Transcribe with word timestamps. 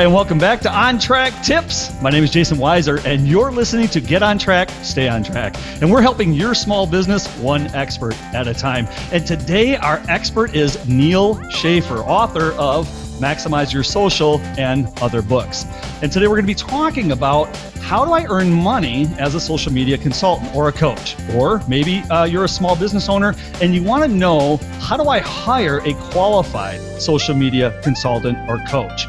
Hi, 0.00 0.04
and 0.04 0.14
welcome 0.14 0.38
back 0.38 0.60
to 0.60 0.74
On 0.74 0.98
Track 0.98 1.44
Tips. 1.44 1.90
My 2.00 2.08
name 2.08 2.24
is 2.24 2.30
Jason 2.30 2.56
Weiser, 2.56 3.04
and 3.04 3.28
you're 3.28 3.52
listening 3.52 3.86
to 3.88 4.00
Get 4.00 4.22
On 4.22 4.38
Track, 4.38 4.70
Stay 4.82 5.10
On 5.10 5.22
Track. 5.22 5.56
And 5.82 5.92
we're 5.92 6.00
helping 6.00 6.32
your 6.32 6.54
small 6.54 6.86
business 6.86 7.28
one 7.36 7.66
expert 7.74 8.14
at 8.32 8.48
a 8.48 8.54
time. 8.54 8.88
And 9.12 9.26
today, 9.26 9.76
our 9.76 10.00
expert 10.08 10.54
is 10.54 10.88
Neil 10.88 11.38
Schaefer, 11.50 11.98
author 11.98 12.52
of 12.52 12.86
Maximize 13.20 13.74
Your 13.74 13.82
Social 13.82 14.38
and 14.56 14.88
other 15.02 15.20
books. 15.20 15.66
And 16.00 16.10
today, 16.10 16.28
we're 16.28 16.36
going 16.36 16.46
to 16.46 16.54
be 16.54 16.54
talking 16.54 17.12
about 17.12 17.54
how 17.82 18.06
do 18.06 18.12
I 18.12 18.24
earn 18.30 18.50
money 18.50 19.06
as 19.18 19.34
a 19.34 19.40
social 19.40 19.70
media 19.70 19.98
consultant 19.98 20.56
or 20.56 20.68
a 20.68 20.72
coach? 20.72 21.14
Or 21.34 21.60
maybe 21.68 21.98
uh, 22.08 22.24
you're 22.24 22.44
a 22.44 22.48
small 22.48 22.74
business 22.74 23.10
owner 23.10 23.34
and 23.60 23.74
you 23.74 23.82
want 23.82 24.02
to 24.04 24.08
know 24.08 24.56
how 24.80 24.96
do 24.96 25.10
I 25.10 25.18
hire 25.18 25.80
a 25.80 25.92
qualified 26.10 26.80
social 27.02 27.34
media 27.34 27.78
consultant 27.82 28.38
or 28.48 28.56
coach? 28.66 29.04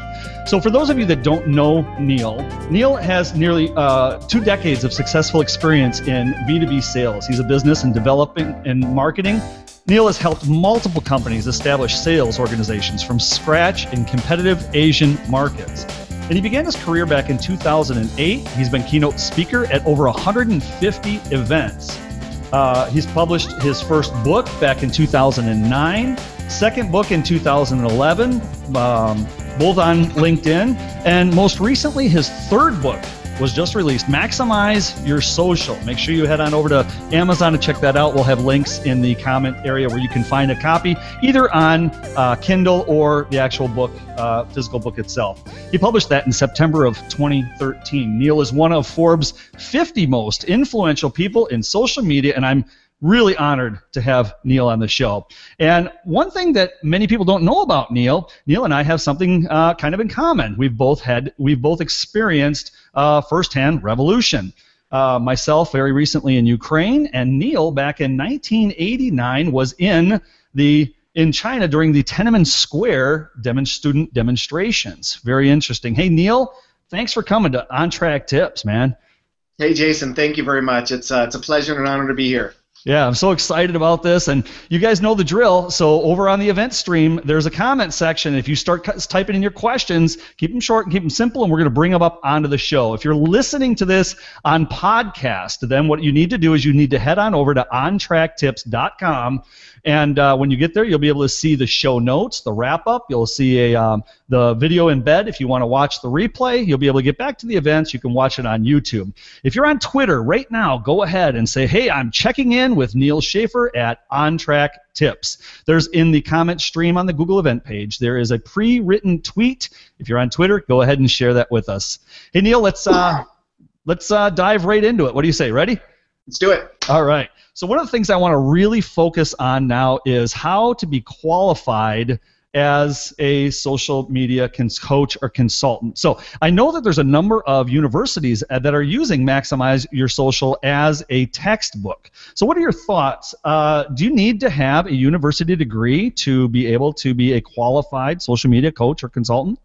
So, 0.52 0.60
for 0.60 0.68
those 0.68 0.90
of 0.90 0.98
you 0.98 1.06
that 1.06 1.22
don't 1.22 1.48
know 1.48 1.80
Neil, 1.98 2.46
Neil 2.70 2.94
has 2.96 3.34
nearly 3.34 3.72
uh, 3.74 4.18
two 4.28 4.44
decades 4.44 4.84
of 4.84 4.92
successful 4.92 5.40
experience 5.40 6.00
in 6.00 6.34
B2B 6.46 6.82
sales. 6.82 7.26
He's 7.26 7.38
a 7.38 7.42
business 7.42 7.84
and 7.84 7.94
developing 7.94 8.48
and 8.66 8.80
marketing. 8.80 9.40
Neil 9.86 10.08
has 10.08 10.18
helped 10.18 10.46
multiple 10.46 11.00
companies 11.00 11.46
establish 11.46 11.96
sales 11.96 12.38
organizations 12.38 13.02
from 13.02 13.18
scratch 13.18 13.90
in 13.94 14.04
competitive 14.04 14.62
Asian 14.74 15.16
markets. 15.30 15.86
And 16.10 16.34
he 16.34 16.42
began 16.42 16.66
his 16.66 16.76
career 16.76 17.06
back 17.06 17.30
in 17.30 17.38
2008. 17.38 18.46
He's 18.48 18.68
been 18.68 18.82
keynote 18.82 19.18
speaker 19.18 19.64
at 19.72 19.82
over 19.86 20.04
150 20.04 21.14
events. 21.34 21.98
Uh, 22.52 22.90
he's 22.90 23.06
published 23.06 23.50
his 23.62 23.80
first 23.80 24.12
book 24.22 24.44
back 24.60 24.82
in 24.82 24.90
2009, 24.90 26.18
second 26.50 26.92
book 26.92 27.10
in 27.10 27.22
2011. 27.22 28.42
Um, 28.76 29.26
both 29.58 29.78
on 29.78 30.04
LinkedIn. 30.12 30.76
And 31.04 31.34
most 31.34 31.60
recently, 31.60 32.08
his 32.08 32.28
third 32.48 32.80
book 32.82 33.02
was 33.40 33.52
just 33.52 33.74
released 33.74 34.06
Maximize 34.06 35.06
Your 35.06 35.20
Social. 35.20 35.76
Make 35.84 35.98
sure 35.98 36.14
you 36.14 36.26
head 36.26 36.40
on 36.40 36.54
over 36.54 36.68
to 36.68 36.86
Amazon 37.12 37.52
to 37.52 37.58
check 37.58 37.80
that 37.80 37.96
out. 37.96 38.14
We'll 38.14 38.24
have 38.24 38.44
links 38.44 38.80
in 38.80 39.00
the 39.00 39.14
comment 39.16 39.56
area 39.64 39.88
where 39.88 39.98
you 39.98 40.08
can 40.08 40.22
find 40.22 40.50
a 40.50 40.60
copy, 40.60 40.96
either 41.22 41.52
on 41.52 41.90
uh, 42.16 42.36
Kindle 42.36 42.84
or 42.86 43.26
the 43.30 43.38
actual 43.38 43.68
book, 43.68 43.90
uh, 44.16 44.44
physical 44.46 44.78
book 44.78 44.98
itself. 44.98 45.42
He 45.70 45.78
published 45.78 46.08
that 46.10 46.26
in 46.26 46.32
September 46.32 46.84
of 46.84 46.96
2013. 47.08 48.18
Neil 48.18 48.40
is 48.40 48.52
one 48.52 48.72
of 48.72 48.86
Forbes' 48.86 49.32
50 49.58 50.06
most 50.06 50.44
influential 50.44 51.10
people 51.10 51.46
in 51.46 51.62
social 51.62 52.02
media, 52.02 52.34
and 52.36 52.44
I'm 52.44 52.64
really 53.02 53.36
honored 53.36 53.80
to 53.92 54.00
have 54.00 54.34
Neil 54.44 54.68
on 54.68 54.78
the 54.78 54.88
show. 54.88 55.26
And 55.58 55.92
one 56.04 56.30
thing 56.30 56.54
that 56.54 56.74
many 56.82 57.06
people 57.06 57.26
don't 57.26 57.42
know 57.42 57.62
about 57.62 57.90
Neil, 57.90 58.30
Neil 58.46 58.64
and 58.64 58.72
I 58.72 58.82
have 58.82 59.02
something 59.02 59.46
uh, 59.48 59.74
kind 59.74 59.94
of 59.94 60.00
in 60.00 60.08
common. 60.08 60.56
We've 60.56 60.76
both 60.76 61.00
had, 61.00 61.34
we've 61.36 61.60
both 61.60 61.80
experienced 61.80 62.70
uh, 62.94 63.20
firsthand 63.20 63.82
revolution. 63.82 64.54
Uh, 64.92 65.18
myself, 65.18 65.72
very 65.72 65.90
recently 65.90 66.36
in 66.36 66.46
Ukraine, 66.46 67.06
and 67.14 67.38
Neil 67.38 67.70
back 67.70 68.00
in 68.00 68.16
1989 68.16 69.50
was 69.50 69.74
in 69.78 70.20
the 70.54 70.94
in 71.14 71.32
China 71.32 71.68
during 71.68 71.92
the 71.92 72.02
Tiananmen 72.02 72.46
Square 72.46 73.30
demon- 73.40 73.66
student 73.66 74.12
demonstrations. 74.14 75.16
Very 75.24 75.50
interesting. 75.50 75.94
Hey 75.94 76.10
Neil, 76.10 76.54
thanks 76.90 77.12
for 77.12 77.22
coming 77.22 77.52
to 77.52 77.74
On 77.74 77.88
Track 77.90 78.26
Tips, 78.26 78.66
man. 78.66 78.94
Hey 79.56 79.72
Jason, 79.72 80.14
thank 80.14 80.36
you 80.36 80.44
very 80.44 80.62
much. 80.62 80.92
It's 80.92 81.10
uh, 81.10 81.24
it's 81.26 81.36
a 81.36 81.40
pleasure 81.40 81.72
and 81.72 81.86
an 81.86 81.86
honor 81.86 82.08
to 82.08 82.14
be 82.14 82.28
here. 82.28 82.54
Yeah, 82.84 83.06
I'm 83.06 83.14
so 83.14 83.30
excited 83.30 83.76
about 83.76 84.02
this. 84.02 84.26
And 84.26 84.44
you 84.68 84.80
guys 84.80 85.00
know 85.00 85.14
the 85.14 85.22
drill. 85.22 85.70
So, 85.70 86.02
over 86.02 86.28
on 86.28 86.40
the 86.40 86.48
event 86.48 86.74
stream, 86.74 87.20
there's 87.24 87.46
a 87.46 87.50
comment 87.50 87.94
section. 87.94 88.34
If 88.34 88.48
you 88.48 88.56
start 88.56 88.84
typing 89.08 89.36
in 89.36 89.42
your 89.42 89.52
questions, 89.52 90.18
keep 90.36 90.50
them 90.50 90.60
short 90.60 90.86
and 90.86 90.92
keep 90.92 91.02
them 91.02 91.10
simple, 91.10 91.44
and 91.44 91.52
we're 91.52 91.58
going 91.58 91.66
to 91.66 91.70
bring 91.70 91.92
them 91.92 92.02
up 92.02 92.20
onto 92.24 92.48
the 92.48 92.58
show. 92.58 92.92
If 92.94 93.04
you're 93.04 93.14
listening 93.14 93.76
to 93.76 93.84
this 93.84 94.16
on 94.44 94.66
podcast, 94.66 95.60
then 95.68 95.86
what 95.86 96.02
you 96.02 96.10
need 96.10 96.30
to 96.30 96.38
do 96.38 96.54
is 96.54 96.64
you 96.64 96.72
need 96.72 96.90
to 96.90 96.98
head 96.98 97.18
on 97.18 97.34
over 97.34 97.54
to 97.54 97.66
ontracktips.com 97.72 99.42
and 99.84 100.18
uh, 100.18 100.36
when 100.36 100.50
you 100.50 100.56
get 100.56 100.74
there, 100.74 100.84
you'll 100.84 101.00
be 101.00 101.08
able 101.08 101.22
to 101.22 101.28
see 101.28 101.56
the 101.56 101.66
show 101.66 101.98
notes, 101.98 102.42
the 102.42 102.52
wrap 102.52 102.86
up. 102.86 103.06
You'll 103.10 103.26
see 103.26 103.72
a 103.72 103.74
um, 103.74 104.04
the 104.28 104.54
video 104.54 104.94
embed. 104.94 105.26
If 105.26 105.40
you 105.40 105.48
want 105.48 105.62
to 105.62 105.66
watch 105.66 106.00
the 106.00 106.08
replay, 106.08 106.64
you'll 106.64 106.78
be 106.78 106.86
able 106.86 107.00
to 107.00 107.04
get 107.04 107.18
back 107.18 107.36
to 107.38 107.46
the 107.46 107.56
events. 107.56 107.92
You 107.92 107.98
can 107.98 108.12
watch 108.12 108.38
it 108.38 108.46
on 108.46 108.64
YouTube. 108.64 109.12
If 109.42 109.56
you're 109.56 109.66
on 109.66 109.80
Twitter 109.80 110.22
right 110.22 110.48
now, 110.52 110.78
go 110.78 111.02
ahead 111.02 111.34
and 111.34 111.48
say, 111.48 111.66
"Hey, 111.66 111.90
I'm 111.90 112.12
checking 112.12 112.52
in 112.52 112.76
with 112.76 112.94
Neil 112.94 113.20
Schaefer 113.20 113.76
at 113.76 114.04
On 114.10 114.38
Track 114.38 114.78
Tips." 114.94 115.38
There's 115.66 115.88
in 115.88 116.12
the 116.12 116.20
comment 116.20 116.60
stream 116.60 116.96
on 116.96 117.06
the 117.06 117.12
Google 117.12 117.40
event 117.40 117.64
page. 117.64 117.98
There 117.98 118.18
is 118.18 118.30
a 118.30 118.38
pre-written 118.38 119.20
tweet. 119.22 119.68
If 119.98 120.08
you're 120.08 120.18
on 120.18 120.30
Twitter, 120.30 120.60
go 120.68 120.82
ahead 120.82 121.00
and 121.00 121.10
share 121.10 121.34
that 121.34 121.50
with 121.50 121.68
us. 121.68 121.98
Hey, 122.32 122.40
Neil, 122.40 122.60
let's 122.60 122.86
uh, 122.86 123.24
let's 123.84 124.12
uh, 124.12 124.30
dive 124.30 124.64
right 124.64 124.84
into 124.84 125.06
it. 125.06 125.14
What 125.14 125.22
do 125.22 125.28
you 125.28 125.32
say? 125.32 125.50
Ready? 125.50 125.80
Let's 126.26 126.38
do 126.38 126.52
it. 126.52 126.86
All 126.88 127.04
right. 127.04 127.30
So 127.54 127.66
one 127.66 127.78
of 127.78 127.86
the 127.86 127.90
things 127.90 128.10
I 128.10 128.16
want 128.16 128.32
to 128.32 128.38
really 128.38 128.80
focus 128.80 129.34
on 129.34 129.66
now 129.66 129.98
is 130.06 130.32
how 130.32 130.74
to 130.74 130.86
be 130.86 131.00
qualified 131.00 132.20
as 132.54 133.14
a 133.18 133.50
social 133.50 134.10
media 134.10 134.48
coach 134.48 135.16
or 135.22 135.28
consultant. 135.28 135.98
So 135.98 136.20
I 136.40 136.50
know 136.50 136.70
that 136.72 136.84
there's 136.84 136.98
a 136.98 137.04
number 137.04 137.42
of 137.42 137.70
universities 137.70 138.44
uh, 138.50 138.58
that 138.58 138.74
are 138.74 138.82
using 138.82 139.24
Maximize 139.24 139.86
Your 139.90 140.08
Social 140.08 140.58
as 140.62 141.02
a 141.08 141.26
textbook. 141.26 142.10
So 142.34 142.44
what 142.44 142.56
are 142.56 142.60
your 142.60 142.72
thoughts? 142.72 143.34
Uh, 143.44 143.84
do 143.84 144.04
you 144.04 144.14
need 144.14 144.38
to 144.40 144.50
have 144.50 144.86
a 144.86 144.94
university 144.94 145.56
degree 145.56 146.10
to 146.10 146.48
be 146.48 146.66
able 146.66 146.92
to 146.94 147.14
be 147.14 147.32
a 147.32 147.40
qualified 147.40 148.20
social 148.20 148.50
media 148.50 148.70
coach 148.70 149.02
or 149.02 149.08
consultant? 149.08 149.58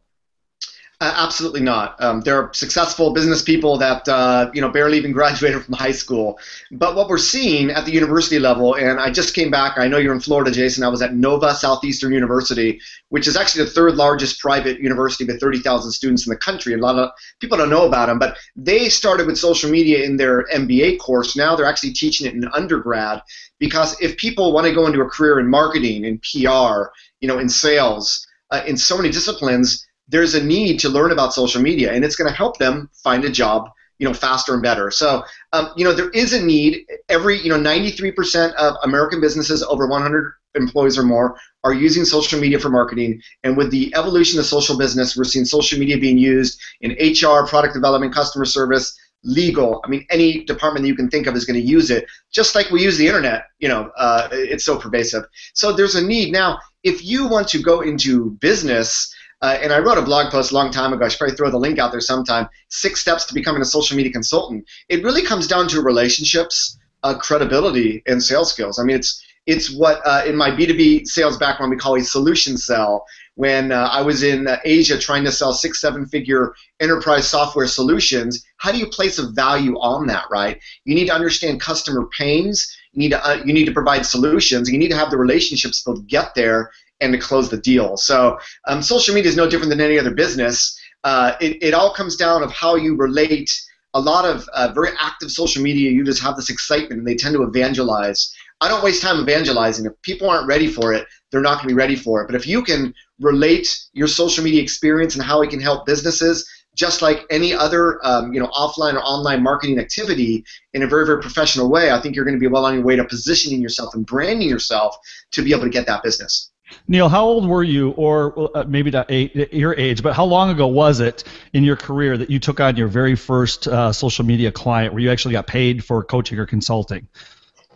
Uh, 0.99 1.13
absolutely 1.15 1.61
not. 1.61 1.95
Um, 2.01 2.21
there 2.21 2.41
are 2.41 2.51
successful 2.55 3.13
business 3.13 3.43
people 3.43 3.77
that 3.77 4.07
uh, 4.07 4.49
you 4.51 4.61
know 4.61 4.69
barely 4.69 4.97
even 4.97 5.11
graduated 5.19 5.63
from 5.63 5.75
high 5.75 5.91
school. 5.91 6.39
But 6.71 6.95
what 6.95 7.07
we're 7.07 7.19
seeing 7.19 7.69
at 7.69 7.85
the 7.85 7.91
university 7.91 8.39
level, 8.39 8.73
and 8.73 8.99
I 8.99 9.11
just 9.11 9.35
came 9.35 9.51
back. 9.51 9.77
I 9.77 9.87
know 9.87 9.99
you're 9.99 10.15
in 10.15 10.19
Florida, 10.19 10.49
Jason. 10.49 10.83
I 10.83 10.87
was 10.87 11.03
at 11.03 11.13
Nova 11.13 11.53
Southeastern 11.53 12.13
University, 12.13 12.81
which 13.09 13.27
is 13.27 13.37
actually 13.37 13.65
the 13.65 13.69
third 13.69 13.93
largest 13.93 14.39
private 14.39 14.79
university 14.79 15.23
with 15.23 15.39
30,000 15.39 15.91
students 15.91 16.25
in 16.25 16.31
the 16.31 16.37
country. 16.37 16.73
A 16.73 16.77
lot 16.77 16.97
of 16.97 17.11
people 17.39 17.59
don't 17.59 17.69
know 17.69 17.85
about 17.85 18.07
them, 18.07 18.17
but 18.17 18.35
they 18.55 18.89
started 18.89 19.27
with 19.27 19.37
social 19.37 19.69
media 19.69 20.03
in 20.03 20.17
their 20.17 20.47
MBA 20.47 20.97
course. 20.97 21.35
Now 21.35 21.55
they're 21.55 21.67
actually 21.67 21.93
teaching 21.93 22.25
it 22.25 22.33
in 22.33 22.43
undergrad 22.55 23.21
because 23.59 23.95
if 24.01 24.17
people 24.17 24.51
want 24.51 24.65
to 24.65 24.73
go 24.73 24.87
into 24.87 25.01
a 25.01 25.07
career 25.07 25.39
in 25.39 25.47
marketing, 25.47 26.05
in 26.05 26.17
PR, 26.17 26.89
you 27.21 27.27
know, 27.27 27.37
in 27.37 27.49
sales, 27.49 28.25
uh, 28.49 28.63
in 28.65 28.77
so 28.77 28.97
many 28.97 29.11
disciplines 29.11 29.86
there's 30.07 30.33
a 30.33 30.43
need 30.43 30.79
to 30.79 30.89
learn 30.89 31.11
about 31.11 31.33
social 31.33 31.61
media, 31.61 31.91
and 31.93 32.03
it's 32.03 32.15
going 32.15 32.29
to 32.29 32.35
help 32.35 32.57
them 32.57 32.89
find 33.03 33.25
a 33.25 33.29
job, 33.29 33.69
you 33.99 34.07
know, 34.07 34.13
faster 34.13 34.53
and 34.53 34.63
better. 34.63 34.91
So, 34.91 35.23
um, 35.53 35.69
you 35.75 35.83
know, 35.83 35.93
there 35.93 36.09
is 36.09 36.33
a 36.33 36.43
need. 36.43 36.85
Every, 37.09 37.39
you 37.41 37.49
know, 37.49 37.59
93% 37.59 38.53
of 38.53 38.75
American 38.83 39.19
businesses 39.19 39.63
over 39.63 39.87
100 39.87 40.33
employees 40.55 40.97
or 40.97 41.03
more 41.03 41.37
are 41.63 41.73
using 41.73 42.05
social 42.05 42.39
media 42.39 42.59
for 42.59 42.69
marketing. 42.69 43.21
And 43.43 43.57
with 43.57 43.71
the 43.71 43.93
evolution 43.95 44.39
of 44.39 44.45
social 44.45 44.77
business, 44.77 45.17
we're 45.17 45.23
seeing 45.25 45.45
social 45.45 45.79
media 45.79 45.97
being 45.97 46.17
used 46.17 46.59
in 46.81 46.91
HR, 46.91 47.45
product 47.45 47.73
development, 47.73 48.13
customer 48.13 48.45
service, 48.45 48.97
legal. 49.23 49.81
I 49.83 49.89
mean, 49.89 50.05
any 50.09 50.45
department 50.45 50.83
that 50.83 50.87
you 50.87 50.95
can 50.95 51.09
think 51.09 51.27
of 51.27 51.35
is 51.35 51.45
going 51.45 51.59
to 51.59 51.65
use 51.65 51.91
it, 51.91 52.05
just 52.31 52.55
like 52.55 52.69
we 52.69 52.83
use 52.83 52.97
the 52.97 53.07
internet. 53.07 53.45
You 53.59 53.67
know, 53.67 53.91
uh, 53.97 54.29
it's 54.31 54.63
so 54.63 54.77
pervasive. 54.77 55.25
So 55.53 55.73
there's 55.73 55.95
a 55.95 56.05
need 56.05 56.31
now. 56.31 56.59
If 56.83 57.03
you 57.03 57.27
want 57.27 57.47
to 57.49 57.61
go 57.61 57.81
into 57.81 58.31
business 58.39 59.13
uh, 59.41 59.57
and 59.61 59.71
I 59.71 59.79
wrote 59.79 59.97
a 59.97 60.01
blog 60.01 60.31
post 60.31 60.51
a 60.51 60.55
long 60.55 60.71
time 60.71 60.93
ago. 60.93 61.05
I 61.05 61.09
should 61.09 61.19
probably 61.19 61.35
throw 61.35 61.51
the 61.51 61.57
link 61.57 61.77
out 61.79 61.91
there 61.91 62.01
sometime. 62.01 62.47
Six 62.69 62.99
steps 62.99 63.25
to 63.25 63.33
becoming 63.33 63.61
a 63.61 63.65
social 63.65 63.95
media 63.95 64.11
consultant. 64.11 64.65
It 64.89 65.03
really 65.03 65.23
comes 65.23 65.47
down 65.47 65.67
to 65.69 65.81
relationships, 65.81 66.77
uh, 67.03 67.15
credibility, 67.17 68.01
and 68.07 68.21
sales 68.21 68.51
skills. 68.51 68.79
I 68.79 68.83
mean, 68.83 68.95
it's 68.95 69.23
it's 69.45 69.73
what 69.73 70.01
uh, 70.05 70.23
in 70.25 70.35
my 70.35 70.51
B2B 70.51 71.07
sales 71.07 71.37
background 71.37 71.71
we 71.71 71.77
call 71.77 71.95
a 71.95 72.03
solution 72.03 72.57
sell. 72.57 73.05
When 73.35 73.71
uh, 73.71 73.87
I 73.91 74.01
was 74.01 74.23
in 74.23 74.47
uh, 74.47 74.57
Asia 74.65 74.97
trying 74.97 75.23
to 75.25 75.31
sell 75.31 75.53
six, 75.53 75.79
seven 75.79 76.07
figure 76.07 76.53
enterprise 76.79 77.27
software 77.27 77.67
solutions, 77.67 78.43
how 78.57 78.71
do 78.71 78.79
you 78.79 78.87
place 78.87 79.19
a 79.19 79.27
value 79.27 79.75
on 79.75 80.07
that, 80.07 80.25
right? 80.31 80.59
You 80.85 80.95
need 80.95 81.05
to 81.05 81.13
understand 81.13 81.61
customer 81.61 82.07
pains. 82.17 82.75
You 82.93 82.99
need 82.99 83.11
to, 83.11 83.23
uh, 83.23 83.43
you 83.45 83.53
need 83.53 83.65
to 83.65 83.71
provide 83.71 84.07
solutions. 84.07 84.69
You 84.69 84.79
need 84.79 84.89
to 84.89 84.97
have 84.97 85.11
the 85.11 85.17
relationships 85.17 85.83
built 85.83 85.97
to 85.97 86.03
get 86.03 86.33
there 86.33 86.71
and 87.01 87.13
to 87.13 87.19
close 87.19 87.49
the 87.49 87.57
deal. 87.57 87.97
So 87.97 88.39
um, 88.67 88.81
social 88.81 89.13
media 89.13 89.29
is 89.29 89.37
no 89.37 89.49
different 89.49 89.69
than 89.69 89.81
any 89.81 89.99
other 89.99 90.13
business. 90.13 90.79
Uh, 91.03 91.33
it, 91.39 91.61
it 91.61 91.73
all 91.73 91.93
comes 91.93 92.15
down 92.15 92.43
of 92.43 92.51
how 92.51 92.75
you 92.75 92.95
relate. 92.95 93.51
A 93.93 93.99
lot 93.99 94.25
of 94.25 94.47
uh, 94.53 94.71
very 94.73 94.89
active 94.99 95.31
social 95.31 95.61
media 95.63 95.91
users 95.91 96.19
have 96.19 96.35
this 96.35 96.49
excitement 96.49 96.99
and 96.99 97.07
they 97.07 97.15
tend 97.15 97.35
to 97.35 97.43
evangelize. 97.43 98.33
I 98.59 98.67
don't 98.67 98.83
waste 98.83 99.01
time 99.01 99.21
evangelizing. 99.21 99.85
If 99.85 99.93
people 100.01 100.29
aren't 100.29 100.47
ready 100.47 100.67
for 100.67 100.93
it, 100.93 101.07
they're 101.31 101.41
not 101.41 101.55
going 101.55 101.63
to 101.63 101.67
be 101.67 101.73
ready 101.73 101.95
for 101.95 102.21
it. 102.21 102.25
But 102.25 102.35
if 102.35 102.47
you 102.47 102.63
can 102.63 102.93
relate 103.19 103.77
your 103.93 104.07
social 104.07 104.43
media 104.43 104.61
experience 104.61 105.15
and 105.15 105.23
how 105.23 105.41
it 105.41 105.49
can 105.49 105.59
help 105.59 105.85
businesses, 105.85 106.47
just 106.75 107.01
like 107.01 107.25
any 107.29 107.53
other 107.53 107.99
um, 108.05 108.31
you 108.33 108.39
know 108.39 108.47
offline 108.47 108.93
or 108.93 109.01
online 109.01 109.41
marketing 109.41 109.79
activity 109.79 110.45
in 110.73 110.83
a 110.83 110.87
very 110.87 111.05
very 111.05 111.21
professional 111.21 111.69
way, 111.69 111.91
I 111.91 111.99
think 111.99 112.15
you're 112.15 112.25
going 112.25 112.37
to 112.37 112.39
be 112.39 112.47
well 112.47 112.65
on 112.65 112.75
your 112.75 112.83
way 112.83 112.95
to 112.95 113.03
positioning 113.03 113.61
yourself 113.61 113.95
and 113.95 114.05
branding 114.05 114.47
yourself 114.47 114.95
to 115.31 115.41
be 115.41 115.51
able 115.51 115.63
to 115.63 115.69
get 115.69 115.87
that 115.87 116.03
business. 116.03 116.51
Neil, 116.87 117.09
how 117.09 117.25
old 117.25 117.47
were 117.47 117.63
you, 117.63 117.91
or 117.91 118.57
uh, 118.57 118.63
maybe 118.67 118.91
not 118.91 119.07
eight, 119.09 119.53
your 119.53 119.75
age, 119.75 120.01
but 120.01 120.13
how 120.13 120.25
long 120.25 120.49
ago 120.49 120.67
was 120.67 120.99
it 120.99 121.23
in 121.53 121.63
your 121.63 121.75
career 121.75 122.17
that 122.17 122.29
you 122.29 122.39
took 122.39 122.59
on 122.59 122.75
your 122.77 122.87
very 122.87 123.15
first 123.15 123.67
uh, 123.67 123.91
social 123.91 124.25
media 124.25 124.51
client 124.51 124.93
where 124.93 125.01
you 125.01 125.11
actually 125.11 125.33
got 125.33 125.47
paid 125.47 125.83
for 125.83 126.03
coaching 126.03 126.39
or 126.39 126.45
consulting? 126.45 127.07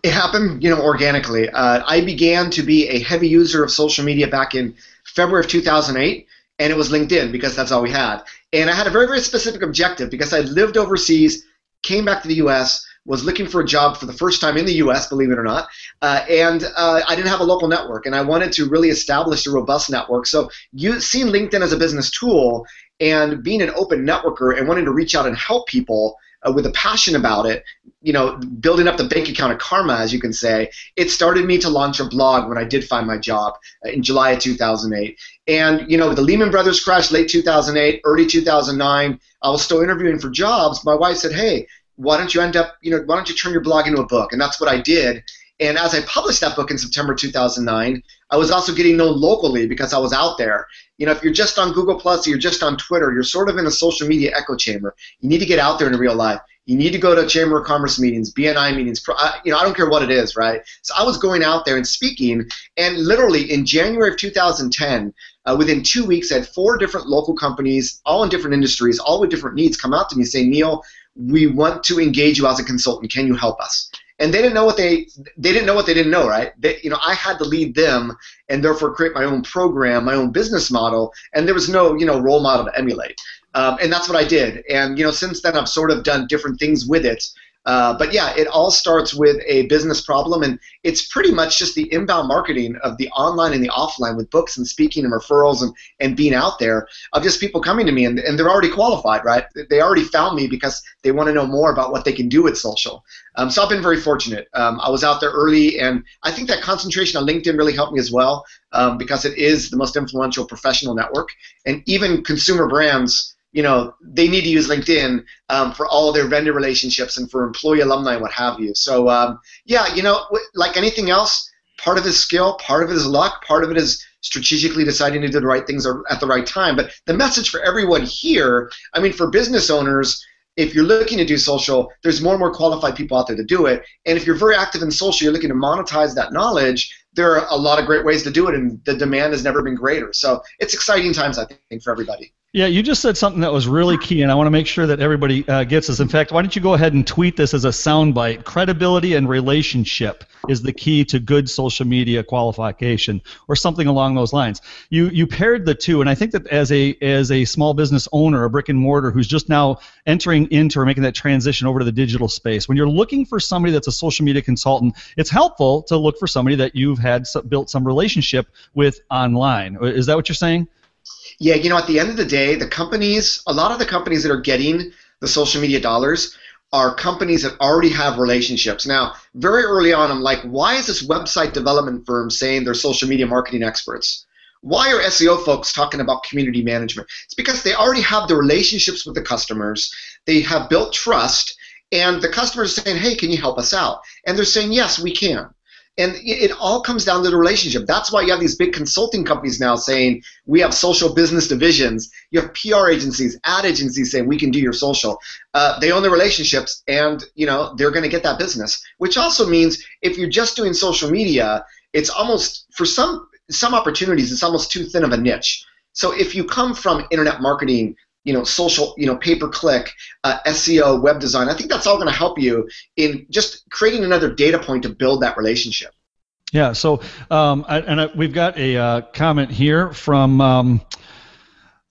It 0.03 0.13
happened, 0.13 0.63
you 0.63 0.69
know, 0.69 0.81
organically. 0.81 1.49
Uh, 1.49 1.83
I 1.85 2.01
began 2.01 2.49
to 2.51 2.63
be 2.63 2.87
a 2.87 2.99
heavy 2.99 3.27
user 3.27 3.63
of 3.63 3.71
social 3.71 4.03
media 4.03 4.27
back 4.27 4.55
in 4.55 4.75
February 5.03 5.43
of 5.45 5.51
2008, 5.51 6.27
and 6.59 6.71
it 6.71 6.75
was 6.75 6.89
LinkedIn 6.89 7.31
because 7.31 7.55
that's 7.55 7.71
all 7.71 7.81
we 7.81 7.91
had. 7.91 8.21
And 8.53 8.69
I 8.69 8.73
had 8.73 8.87
a 8.87 8.89
very, 8.89 9.07
very 9.07 9.19
specific 9.19 9.61
objective 9.61 10.09
because 10.09 10.33
I 10.33 10.39
lived 10.39 10.77
overseas, 10.77 11.45
came 11.83 12.05
back 12.05 12.21
to 12.23 12.27
the 12.27 12.35
U.S., 12.35 12.85
was 13.05 13.23
looking 13.23 13.47
for 13.47 13.61
a 13.61 13.65
job 13.65 13.97
for 13.97 14.05
the 14.05 14.13
first 14.13 14.41
time 14.41 14.57
in 14.57 14.65
the 14.65 14.73
U.S., 14.73 15.07
believe 15.07 15.31
it 15.31 15.39
or 15.39 15.43
not, 15.43 15.67
uh, 16.01 16.23
and 16.29 16.63
uh, 16.75 17.01
I 17.07 17.15
didn't 17.15 17.29
have 17.29 17.39
a 17.39 17.45
local 17.45 17.67
network, 17.67 18.05
and 18.05 18.15
I 18.15 18.21
wanted 18.21 18.51
to 18.53 18.69
really 18.69 18.89
establish 18.89 19.45
a 19.47 19.51
robust 19.51 19.89
network. 19.89 20.27
So, 20.27 20.49
you 20.71 20.99
seeing 20.99 21.27
LinkedIn 21.27 21.61
as 21.61 21.73
a 21.73 21.77
business 21.77 22.11
tool 22.11 22.65
and 22.99 23.43
being 23.43 23.61
an 23.61 23.71
open 23.75 24.05
networker 24.05 24.57
and 24.57 24.67
wanting 24.67 24.85
to 24.85 24.91
reach 24.91 25.15
out 25.15 25.25
and 25.25 25.35
help 25.35 25.67
people 25.67 26.15
uh, 26.43 26.51
with 26.51 26.65
a 26.65 26.71
passion 26.71 27.15
about 27.15 27.45
it, 27.45 27.63
you 28.01 28.13
know, 28.13 28.37
building 28.37 28.87
up 28.87 28.97
the 28.97 29.03
bank 29.03 29.29
account 29.29 29.53
of 29.53 29.59
karma, 29.59 29.95
as 29.97 30.11
you 30.11 30.19
can 30.19 30.33
say, 30.33 30.69
it 30.95 31.09
started 31.09 31.45
me 31.45 31.57
to 31.57 31.69
launch 31.69 31.99
a 31.99 32.05
blog 32.05 32.49
when 32.49 32.57
I 32.57 32.63
did 32.63 32.83
find 32.83 33.05
my 33.05 33.17
job 33.17 33.53
uh, 33.85 33.89
in 33.89 34.01
July 34.01 34.31
of 34.31 34.39
2008. 34.39 35.19
And, 35.47 35.89
you 35.89 35.97
know, 35.97 36.13
the 36.13 36.21
Lehman 36.21 36.51
Brothers 36.51 36.83
crash 36.83 37.11
late 37.11 37.29
2008, 37.29 38.01
early 38.03 38.25
2009, 38.25 39.19
I 39.43 39.49
was 39.49 39.63
still 39.63 39.81
interviewing 39.81 40.19
for 40.19 40.29
jobs. 40.29 40.83
My 40.85 40.95
wife 40.95 41.17
said, 41.17 41.31
hey, 41.31 41.67
why 41.95 42.17
don't 42.17 42.33
you 42.33 42.41
end 42.41 42.55
up, 42.55 42.75
you 42.81 42.91
know, 42.91 43.03
why 43.05 43.15
don't 43.15 43.29
you 43.29 43.35
turn 43.35 43.51
your 43.51 43.61
blog 43.61 43.87
into 43.87 44.01
a 44.01 44.05
book? 44.05 44.31
And 44.31 44.41
that's 44.41 44.59
what 44.59 44.69
I 44.69 44.79
did. 44.79 45.23
And 45.59 45.77
as 45.77 45.93
I 45.93 46.01
published 46.01 46.41
that 46.41 46.55
book 46.55 46.71
in 46.71 46.77
September 46.79 47.13
2009, 47.13 48.01
I 48.31 48.35
was 48.35 48.49
also 48.49 48.73
getting 48.73 48.97
known 48.97 49.21
locally 49.21 49.67
because 49.67 49.93
I 49.93 49.99
was 49.99 50.11
out 50.11 50.39
there. 50.39 50.65
You 50.97 51.05
know, 51.05 51.11
if 51.11 51.21
you're 51.21 51.33
just 51.33 51.59
on 51.59 51.71
Google 51.71 51.99
Plus, 51.99 52.25
or 52.25 52.31
you're 52.31 52.39
just 52.39 52.63
on 52.63 52.77
Twitter, 52.77 53.13
you're 53.13 53.21
sort 53.21 53.47
of 53.47 53.57
in 53.57 53.67
a 53.67 53.71
social 53.71 54.07
media 54.07 54.35
echo 54.35 54.55
chamber. 54.55 54.95
You 55.19 55.29
need 55.29 55.37
to 55.37 55.45
get 55.45 55.59
out 55.59 55.77
there 55.77 55.87
in 55.87 55.97
real 55.99 56.15
life. 56.15 56.41
You 56.65 56.77
need 56.77 56.93
to 56.93 56.99
go 56.99 57.13
to 57.13 57.27
Chamber 57.27 57.59
of 57.59 57.65
Commerce 57.65 57.99
meetings, 57.99 58.33
BNI 58.33 58.75
meetings. 58.75 59.03
You 59.43 59.51
know, 59.51 59.57
I 59.57 59.63
don't 59.63 59.75
care 59.75 59.89
what 59.89 60.03
it 60.03 60.11
is, 60.11 60.35
right? 60.35 60.61
So 60.83 60.93
I 60.97 61.03
was 61.03 61.17
going 61.17 61.43
out 61.43 61.65
there 61.65 61.75
and 61.75 61.87
speaking, 61.87 62.45
and 62.77 62.97
literally 62.97 63.51
in 63.51 63.65
January 63.65 64.11
of 64.11 64.17
2010, 64.17 65.13
uh, 65.45 65.55
within 65.57 65.81
two 65.83 66.05
weeks, 66.05 66.31
I 66.31 66.35
had 66.35 66.47
four 66.47 66.77
different 66.77 67.07
local 67.07 67.35
companies, 67.35 67.99
all 68.05 68.23
in 68.23 68.29
different 68.29 68.53
industries, 68.53 68.99
all 68.99 69.19
with 69.19 69.31
different 69.31 69.55
needs, 69.55 69.75
come 69.75 69.93
out 69.93 70.09
to 70.11 70.15
me 70.15 70.23
saying, 70.23 70.49
Neil, 70.51 70.83
we 71.15 71.47
want 71.47 71.83
to 71.85 71.99
engage 71.99 72.37
you 72.37 72.47
as 72.47 72.59
a 72.59 72.63
consultant. 72.63 73.11
Can 73.11 73.27
you 73.27 73.35
help 73.35 73.59
us? 73.59 73.91
And 74.19 74.31
they 74.33 74.37
didn't 74.37 74.53
know 74.53 74.65
what 74.65 74.77
they 74.77 75.07
they 75.37 75.51
didn't 75.51 75.65
know 75.65 75.73
what 75.73 75.87
they 75.87 75.95
didn't 75.95 76.11
know, 76.11 76.27
right? 76.27 76.53
They, 76.59 76.79
you 76.83 76.89
know, 76.89 76.99
I 77.03 77.15
had 77.15 77.37
to 77.39 77.43
lead 77.43 77.73
them 77.73 78.15
and 78.49 78.63
therefore 78.63 78.93
create 78.93 79.15
my 79.15 79.23
own 79.23 79.41
program, 79.41 80.05
my 80.05 80.13
own 80.13 80.31
business 80.31 80.69
model, 80.69 81.11
and 81.33 81.47
there 81.47 81.55
was 81.55 81.69
no 81.69 81.95
you 81.95 82.05
know 82.05 82.19
role 82.19 82.41
model 82.41 82.65
to 82.65 82.77
emulate. 82.77 83.19
Um, 83.53 83.77
and 83.81 83.91
that's 83.91 84.07
what 84.07 84.17
I 84.17 84.27
did. 84.27 84.63
And 84.69 84.97
you 84.97 85.03
know, 85.03 85.11
since 85.11 85.41
then 85.41 85.57
I've 85.57 85.67
sort 85.67 85.91
of 85.91 86.03
done 86.03 86.27
different 86.27 86.59
things 86.59 86.85
with 86.85 87.05
it. 87.05 87.23
Uh, 87.65 87.95
but 87.97 88.11
yeah, 88.11 88.33
it 88.35 88.47
all 88.47 88.71
starts 88.71 89.13
with 89.13 89.37
a 89.45 89.67
business 89.67 90.01
problem, 90.01 90.41
and 90.41 90.59
it's 90.83 91.07
pretty 91.07 91.31
much 91.31 91.59
just 91.59 91.75
the 91.75 91.91
inbound 91.93 92.27
marketing 92.27 92.75
of 92.83 92.97
the 92.97 93.07
online 93.09 93.53
and 93.53 93.63
the 93.63 93.69
offline 93.69 94.17
with 94.17 94.29
books 94.31 94.57
and 94.57 94.67
speaking 94.67 95.05
and 95.05 95.13
referrals 95.13 95.61
and, 95.61 95.73
and 95.99 96.17
being 96.17 96.33
out 96.33 96.57
there 96.57 96.87
of 97.13 97.21
just 97.21 97.39
people 97.39 97.61
coming 97.61 97.85
to 97.85 97.91
me, 97.91 98.05
and, 98.05 98.17
and 98.19 98.37
they're 98.37 98.49
already 98.49 98.71
qualified, 98.71 99.23
right? 99.23 99.45
They 99.69 99.81
already 99.81 100.03
found 100.03 100.35
me 100.35 100.47
because 100.47 100.81
they 101.03 101.11
want 101.11 101.27
to 101.27 101.33
know 101.33 101.45
more 101.45 101.71
about 101.71 101.91
what 101.91 102.03
they 102.03 102.13
can 102.13 102.29
do 102.29 102.43
with 102.43 102.57
social. 102.57 103.03
Um, 103.35 103.51
so 103.51 103.61
I've 103.61 103.69
been 103.69 103.83
very 103.83 103.99
fortunate. 103.99 104.47
Um, 104.53 104.79
I 104.81 104.89
was 104.89 105.03
out 105.03 105.21
there 105.21 105.31
early, 105.31 105.79
and 105.79 106.03
I 106.23 106.31
think 106.31 106.47
that 106.47 106.61
concentration 106.61 107.21
on 107.21 107.27
LinkedIn 107.27 107.57
really 107.57 107.75
helped 107.75 107.93
me 107.93 107.99
as 107.99 108.11
well 108.11 108.43
um, 108.71 108.97
because 108.97 109.23
it 109.23 109.37
is 109.37 109.69
the 109.69 109.77
most 109.77 109.95
influential 109.95 110.45
professional 110.45 110.95
network, 110.95 111.29
and 111.65 111.83
even 111.85 112.23
consumer 112.23 112.67
brands 112.67 113.35
you 113.51 113.63
know, 113.63 113.93
they 114.01 114.27
need 114.27 114.41
to 114.41 114.49
use 114.49 114.69
LinkedIn 114.69 115.23
um, 115.49 115.73
for 115.73 115.87
all 115.87 116.11
their 116.11 116.27
vendor 116.27 116.53
relationships 116.53 117.17
and 117.17 117.29
for 117.29 117.43
employee 117.43 117.81
alumni 117.81 118.15
what 118.15 118.31
have 118.31 118.59
you. 118.59 118.73
So, 118.75 119.09
um, 119.09 119.39
yeah, 119.65 119.93
you 119.93 120.03
know, 120.03 120.25
like 120.55 120.77
anything 120.77 121.09
else, 121.09 121.49
part 121.77 121.97
of 121.97 122.05
it 122.05 122.09
is 122.09 122.19
skill, 122.19 122.55
part 122.55 122.83
of 122.83 122.89
it 122.89 122.95
is 122.95 123.05
luck, 123.05 123.45
part 123.45 123.63
of 123.63 123.71
it 123.71 123.77
is 123.77 124.03
strategically 124.21 124.83
deciding 124.83 125.21
to 125.21 125.27
do 125.27 125.39
the 125.39 125.45
right 125.45 125.65
things 125.65 125.85
at 125.85 126.19
the 126.19 126.27
right 126.27 126.45
time. 126.45 126.75
But 126.75 126.91
the 127.05 127.13
message 127.13 127.49
for 127.49 127.59
everyone 127.61 128.03
here, 128.03 128.71
I 128.93 128.99
mean, 128.99 129.13
for 129.13 129.29
business 129.29 129.69
owners, 129.69 130.23
if 130.57 130.75
you're 130.75 130.85
looking 130.85 131.17
to 131.17 131.25
do 131.25 131.37
social, 131.37 131.91
there's 132.03 132.21
more 132.21 132.33
and 132.33 132.39
more 132.39 132.53
qualified 132.53 132.95
people 132.95 133.17
out 133.17 133.27
there 133.27 133.37
to 133.37 133.43
do 133.43 133.65
it. 133.65 133.83
And 134.05 134.17
if 134.17 134.25
you're 134.25 134.35
very 134.35 134.55
active 134.55 134.81
in 134.81 134.91
social, 134.91 135.25
you're 135.25 135.33
looking 135.33 135.49
to 135.49 135.55
monetize 135.55 136.13
that 136.15 136.33
knowledge, 136.33 136.93
there 137.13 137.35
are 137.35 137.47
a 137.49 137.55
lot 137.55 137.79
of 137.79 137.85
great 137.85 138.05
ways 138.05 138.23
to 138.23 138.31
do 138.31 138.47
it, 138.47 138.55
and 138.55 138.83
the 138.85 138.93
demand 138.93 139.33
has 139.33 139.43
never 139.43 139.61
been 139.63 139.75
greater. 139.75 140.13
So 140.13 140.41
it's 140.59 140.73
exciting 140.73 141.13
times, 141.13 141.37
I 141.37 141.45
think, 141.69 141.83
for 141.83 141.91
everybody. 141.91 142.33
Yeah, 142.53 142.65
you 142.65 142.83
just 142.83 143.01
said 143.01 143.15
something 143.15 143.39
that 143.43 143.53
was 143.53 143.65
really 143.65 143.97
key, 143.97 144.23
and 144.23 144.29
I 144.29 144.35
want 144.35 144.47
to 144.47 144.51
make 144.51 144.67
sure 144.67 144.85
that 144.85 144.99
everybody 144.99 145.47
uh, 145.47 145.63
gets 145.63 145.87
this. 145.87 146.01
In 146.01 146.09
fact, 146.09 146.33
why 146.33 146.41
don't 146.41 146.53
you 146.53 146.61
go 146.61 146.73
ahead 146.73 146.91
and 146.91 147.07
tweet 147.07 147.37
this 147.37 147.53
as 147.53 147.63
a 147.63 147.69
soundbite? 147.69 148.43
Credibility 148.43 149.13
and 149.13 149.29
relationship 149.29 150.25
is 150.49 150.61
the 150.61 150.73
key 150.73 151.05
to 151.05 151.19
good 151.19 151.49
social 151.49 151.87
media 151.87 152.25
qualification, 152.25 153.21
or 153.47 153.55
something 153.55 153.87
along 153.87 154.15
those 154.15 154.33
lines. 154.33 154.61
You 154.89 155.07
you 155.07 155.27
paired 155.27 155.65
the 155.65 155.73
two, 155.73 156.01
and 156.01 156.09
I 156.09 156.15
think 156.15 156.33
that 156.33 156.45
as 156.47 156.73
a 156.73 156.93
as 157.01 157.31
a 157.31 157.45
small 157.45 157.73
business 157.73 158.09
owner, 158.11 158.43
a 158.43 158.49
brick 158.49 158.67
and 158.67 158.77
mortar 158.77 159.11
who's 159.11 159.29
just 159.29 159.47
now 159.47 159.79
entering 160.05 160.51
into 160.51 160.81
or 160.81 160.85
making 160.85 161.03
that 161.03 161.15
transition 161.15 161.67
over 161.67 161.79
to 161.79 161.85
the 161.85 161.91
digital 161.93 162.27
space, 162.27 162.67
when 162.67 162.75
you're 162.75 162.89
looking 162.89 163.25
for 163.25 163.39
somebody 163.39 163.71
that's 163.71 163.87
a 163.87 163.93
social 163.93 164.25
media 164.25 164.41
consultant, 164.41 164.93
it's 165.15 165.29
helpful 165.29 165.83
to 165.83 165.95
look 165.95 166.19
for 166.19 166.27
somebody 166.27 166.57
that 166.57 166.75
you've 166.75 166.99
had 166.99 167.23
built 167.47 167.69
some 167.69 167.87
relationship 167.87 168.47
with 168.73 168.99
online. 169.09 169.77
Is 169.81 170.05
that 170.07 170.17
what 170.17 170.27
you're 170.27 170.35
saying? 170.35 170.67
Yeah, 171.39 171.55
you 171.55 171.69
know, 171.69 171.77
at 171.77 171.87
the 171.87 171.99
end 171.99 172.09
of 172.09 172.17
the 172.17 172.25
day, 172.25 172.55
the 172.55 172.67
companies, 172.67 173.41
a 173.47 173.53
lot 173.53 173.71
of 173.71 173.79
the 173.79 173.85
companies 173.85 174.23
that 174.23 174.31
are 174.31 174.39
getting 174.39 174.91
the 175.21 175.27
social 175.27 175.61
media 175.61 175.79
dollars 175.79 176.37
are 176.73 176.95
companies 176.95 177.43
that 177.43 177.59
already 177.59 177.89
have 177.89 178.17
relationships. 178.17 178.85
Now, 178.85 179.13
very 179.35 179.63
early 179.63 179.91
on, 179.91 180.09
I'm 180.09 180.21
like, 180.21 180.41
why 180.43 180.75
is 180.75 180.87
this 180.87 181.05
website 181.05 181.53
development 181.53 182.05
firm 182.05 182.29
saying 182.29 182.63
they're 182.63 182.73
social 182.73 183.09
media 183.09 183.27
marketing 183.27 183.63
experts? 183.63 184.25
Why 184.61 184.91
are 184.91 185.01
SEO 185.01 185.43
folks 185.43 185.73
talking 185.73 185.99
about 185.99 186.23
community 186.23 186.63
management? 186.63 187.09
It's 187.25 187.33
because 187.33 187.63
they 187.63 187.73
already 187.73 188.01
have 188.01 188.27
the 188.27 188.35
relationships 188.35 189.05
with 189.05 189.15
the 189.15 189.21
customers, 189.21 189.93
they 190.25 190.41
have 190.41 190.69
built 190.69 190.93
trust, 190.93 191.57
and 191.91 192.21
the 192.21 192.29
customers 192.29 192.77
are 192.77 192.81
saying, 192.81 192.97
hey, 192.97 193.15
can 193.15 193.31
you 193.31 193.37
help 193.37 193.57
us 193.57 193.73
out? 193.73 194.01
And 194.25 194.37
they're 194.37 194.45
saying, 194.45 194.71
yes, 194.71 194.99
we 194.99 195.11
can. 195.11 195.49
And 196.01 196.15
it 196.23 196.51
all 196.59 196.81
comes 196.81 197.05
down 197.05 197.23
to 197.23 197.29
the 197.29 197.37
relationship. 197.37 197.85
That's 197.85 198.11
why 198.11 198.21
you 198.21 198.31
have 198.31 198.39
these 198.39 198.55
big 198.55 198.73
consulting 198.73 199.23
companies 199.23 199.59
now 199.59 199.75
saying 199.75 200.23
we 200.47 200.59
have 200.61 200.73
social 200.73 201.13
business 201.13 201.47
divisions. 201.47 202.11
You 202.31 202.41
have 202.41 202.53
PR 202.55 202.89
agencies, 202.89 203.39
ad 203.43 203.65
agencies 203.65 204.11
saying 204.11 204.27
we 204.27 204.39
can 204.39 204.49
do 204.49 204.59
your 204.59 204.73
social. 204.73 205.19
Uh, 205.53 205.79
they 205.79 205.91
own 205.91 206.01
the 206.01 206.09
relationships, 206.09 206.81
and 206.87 207.23
you 207.35 207.45
know 207.45 207.75
they're 207.77 207.91
going 207.91 208.09
to 208.09 208.09
get 208.09 208.23
that 208.23 208.39
business. 208.39 208.83
Which 208.97 209.15
also 209.15 209.47
means 209.47 209.85
if 210.01 210.17
you're 210.17 210.29
just 210.41 210.55
doing 210.55 210.73
social 210.73 211.11
media, 211.11 211.63
it's 211.93 212.09
almost 212.09 212.65
for 212.71 212.85
some 212.85 213.27
some 213.51 213.75
opportunities, 213.75 214.31
it's 214.31 214.43
almost 214.43 214.71
too 214.71 214.85
thin 214.85 215.03
of 215.03 215.11
a 215.11 215.17
niche. 215.17 215.63
So 215.93 216.11
if 216.13 216.33
you 216.33 216.45
come 216.45 216.73
from 216.73 217.05
internet 217.11 217.41
marketing, 217.41 217.95
you 218.23 218.33
know, 218.33 218.43
social, 218.43 218.93
you 218.97 219.05
know, 219.05 219.17
pay 219.17 219.35
per 219.35 219.49
click, 219.49 219.91
uh, 220.23 220.39
SEO, 220.47 221.01
web 221.01 221.19
design. 221.19 221.49
I 221.49 221.55
think 221.55 221.69
that's 221.69 221.87
all 221.87 221.95
going 221.95 222.07
to 222.07 222.13
help 222.13 222.39
you 222.39 222.69
in 222.97 223.25
just 223.29 223.69
creating 223.69 224.03
another 224.03 224.33
data 224.33 224.59
point 224.59 224.83
to 224.83 224.89
build 224.89 225.21
that 225.23 225.37
relationship. 225.37 225.93
Yeah. 226.51 226.73
So, 226.73 227.01
um, 227.29 227.65
I, 227.67 227.79
and 227.79 228.01
I, 228.01 228.09
we've 228.15 228.33
got 228.33 228.57
a 228.57 228.77
uh, 228.77 229.01
comment 229.13 229.51
here 229.51 229.93
from. 229.93 230.41
Um, 230.41 230.81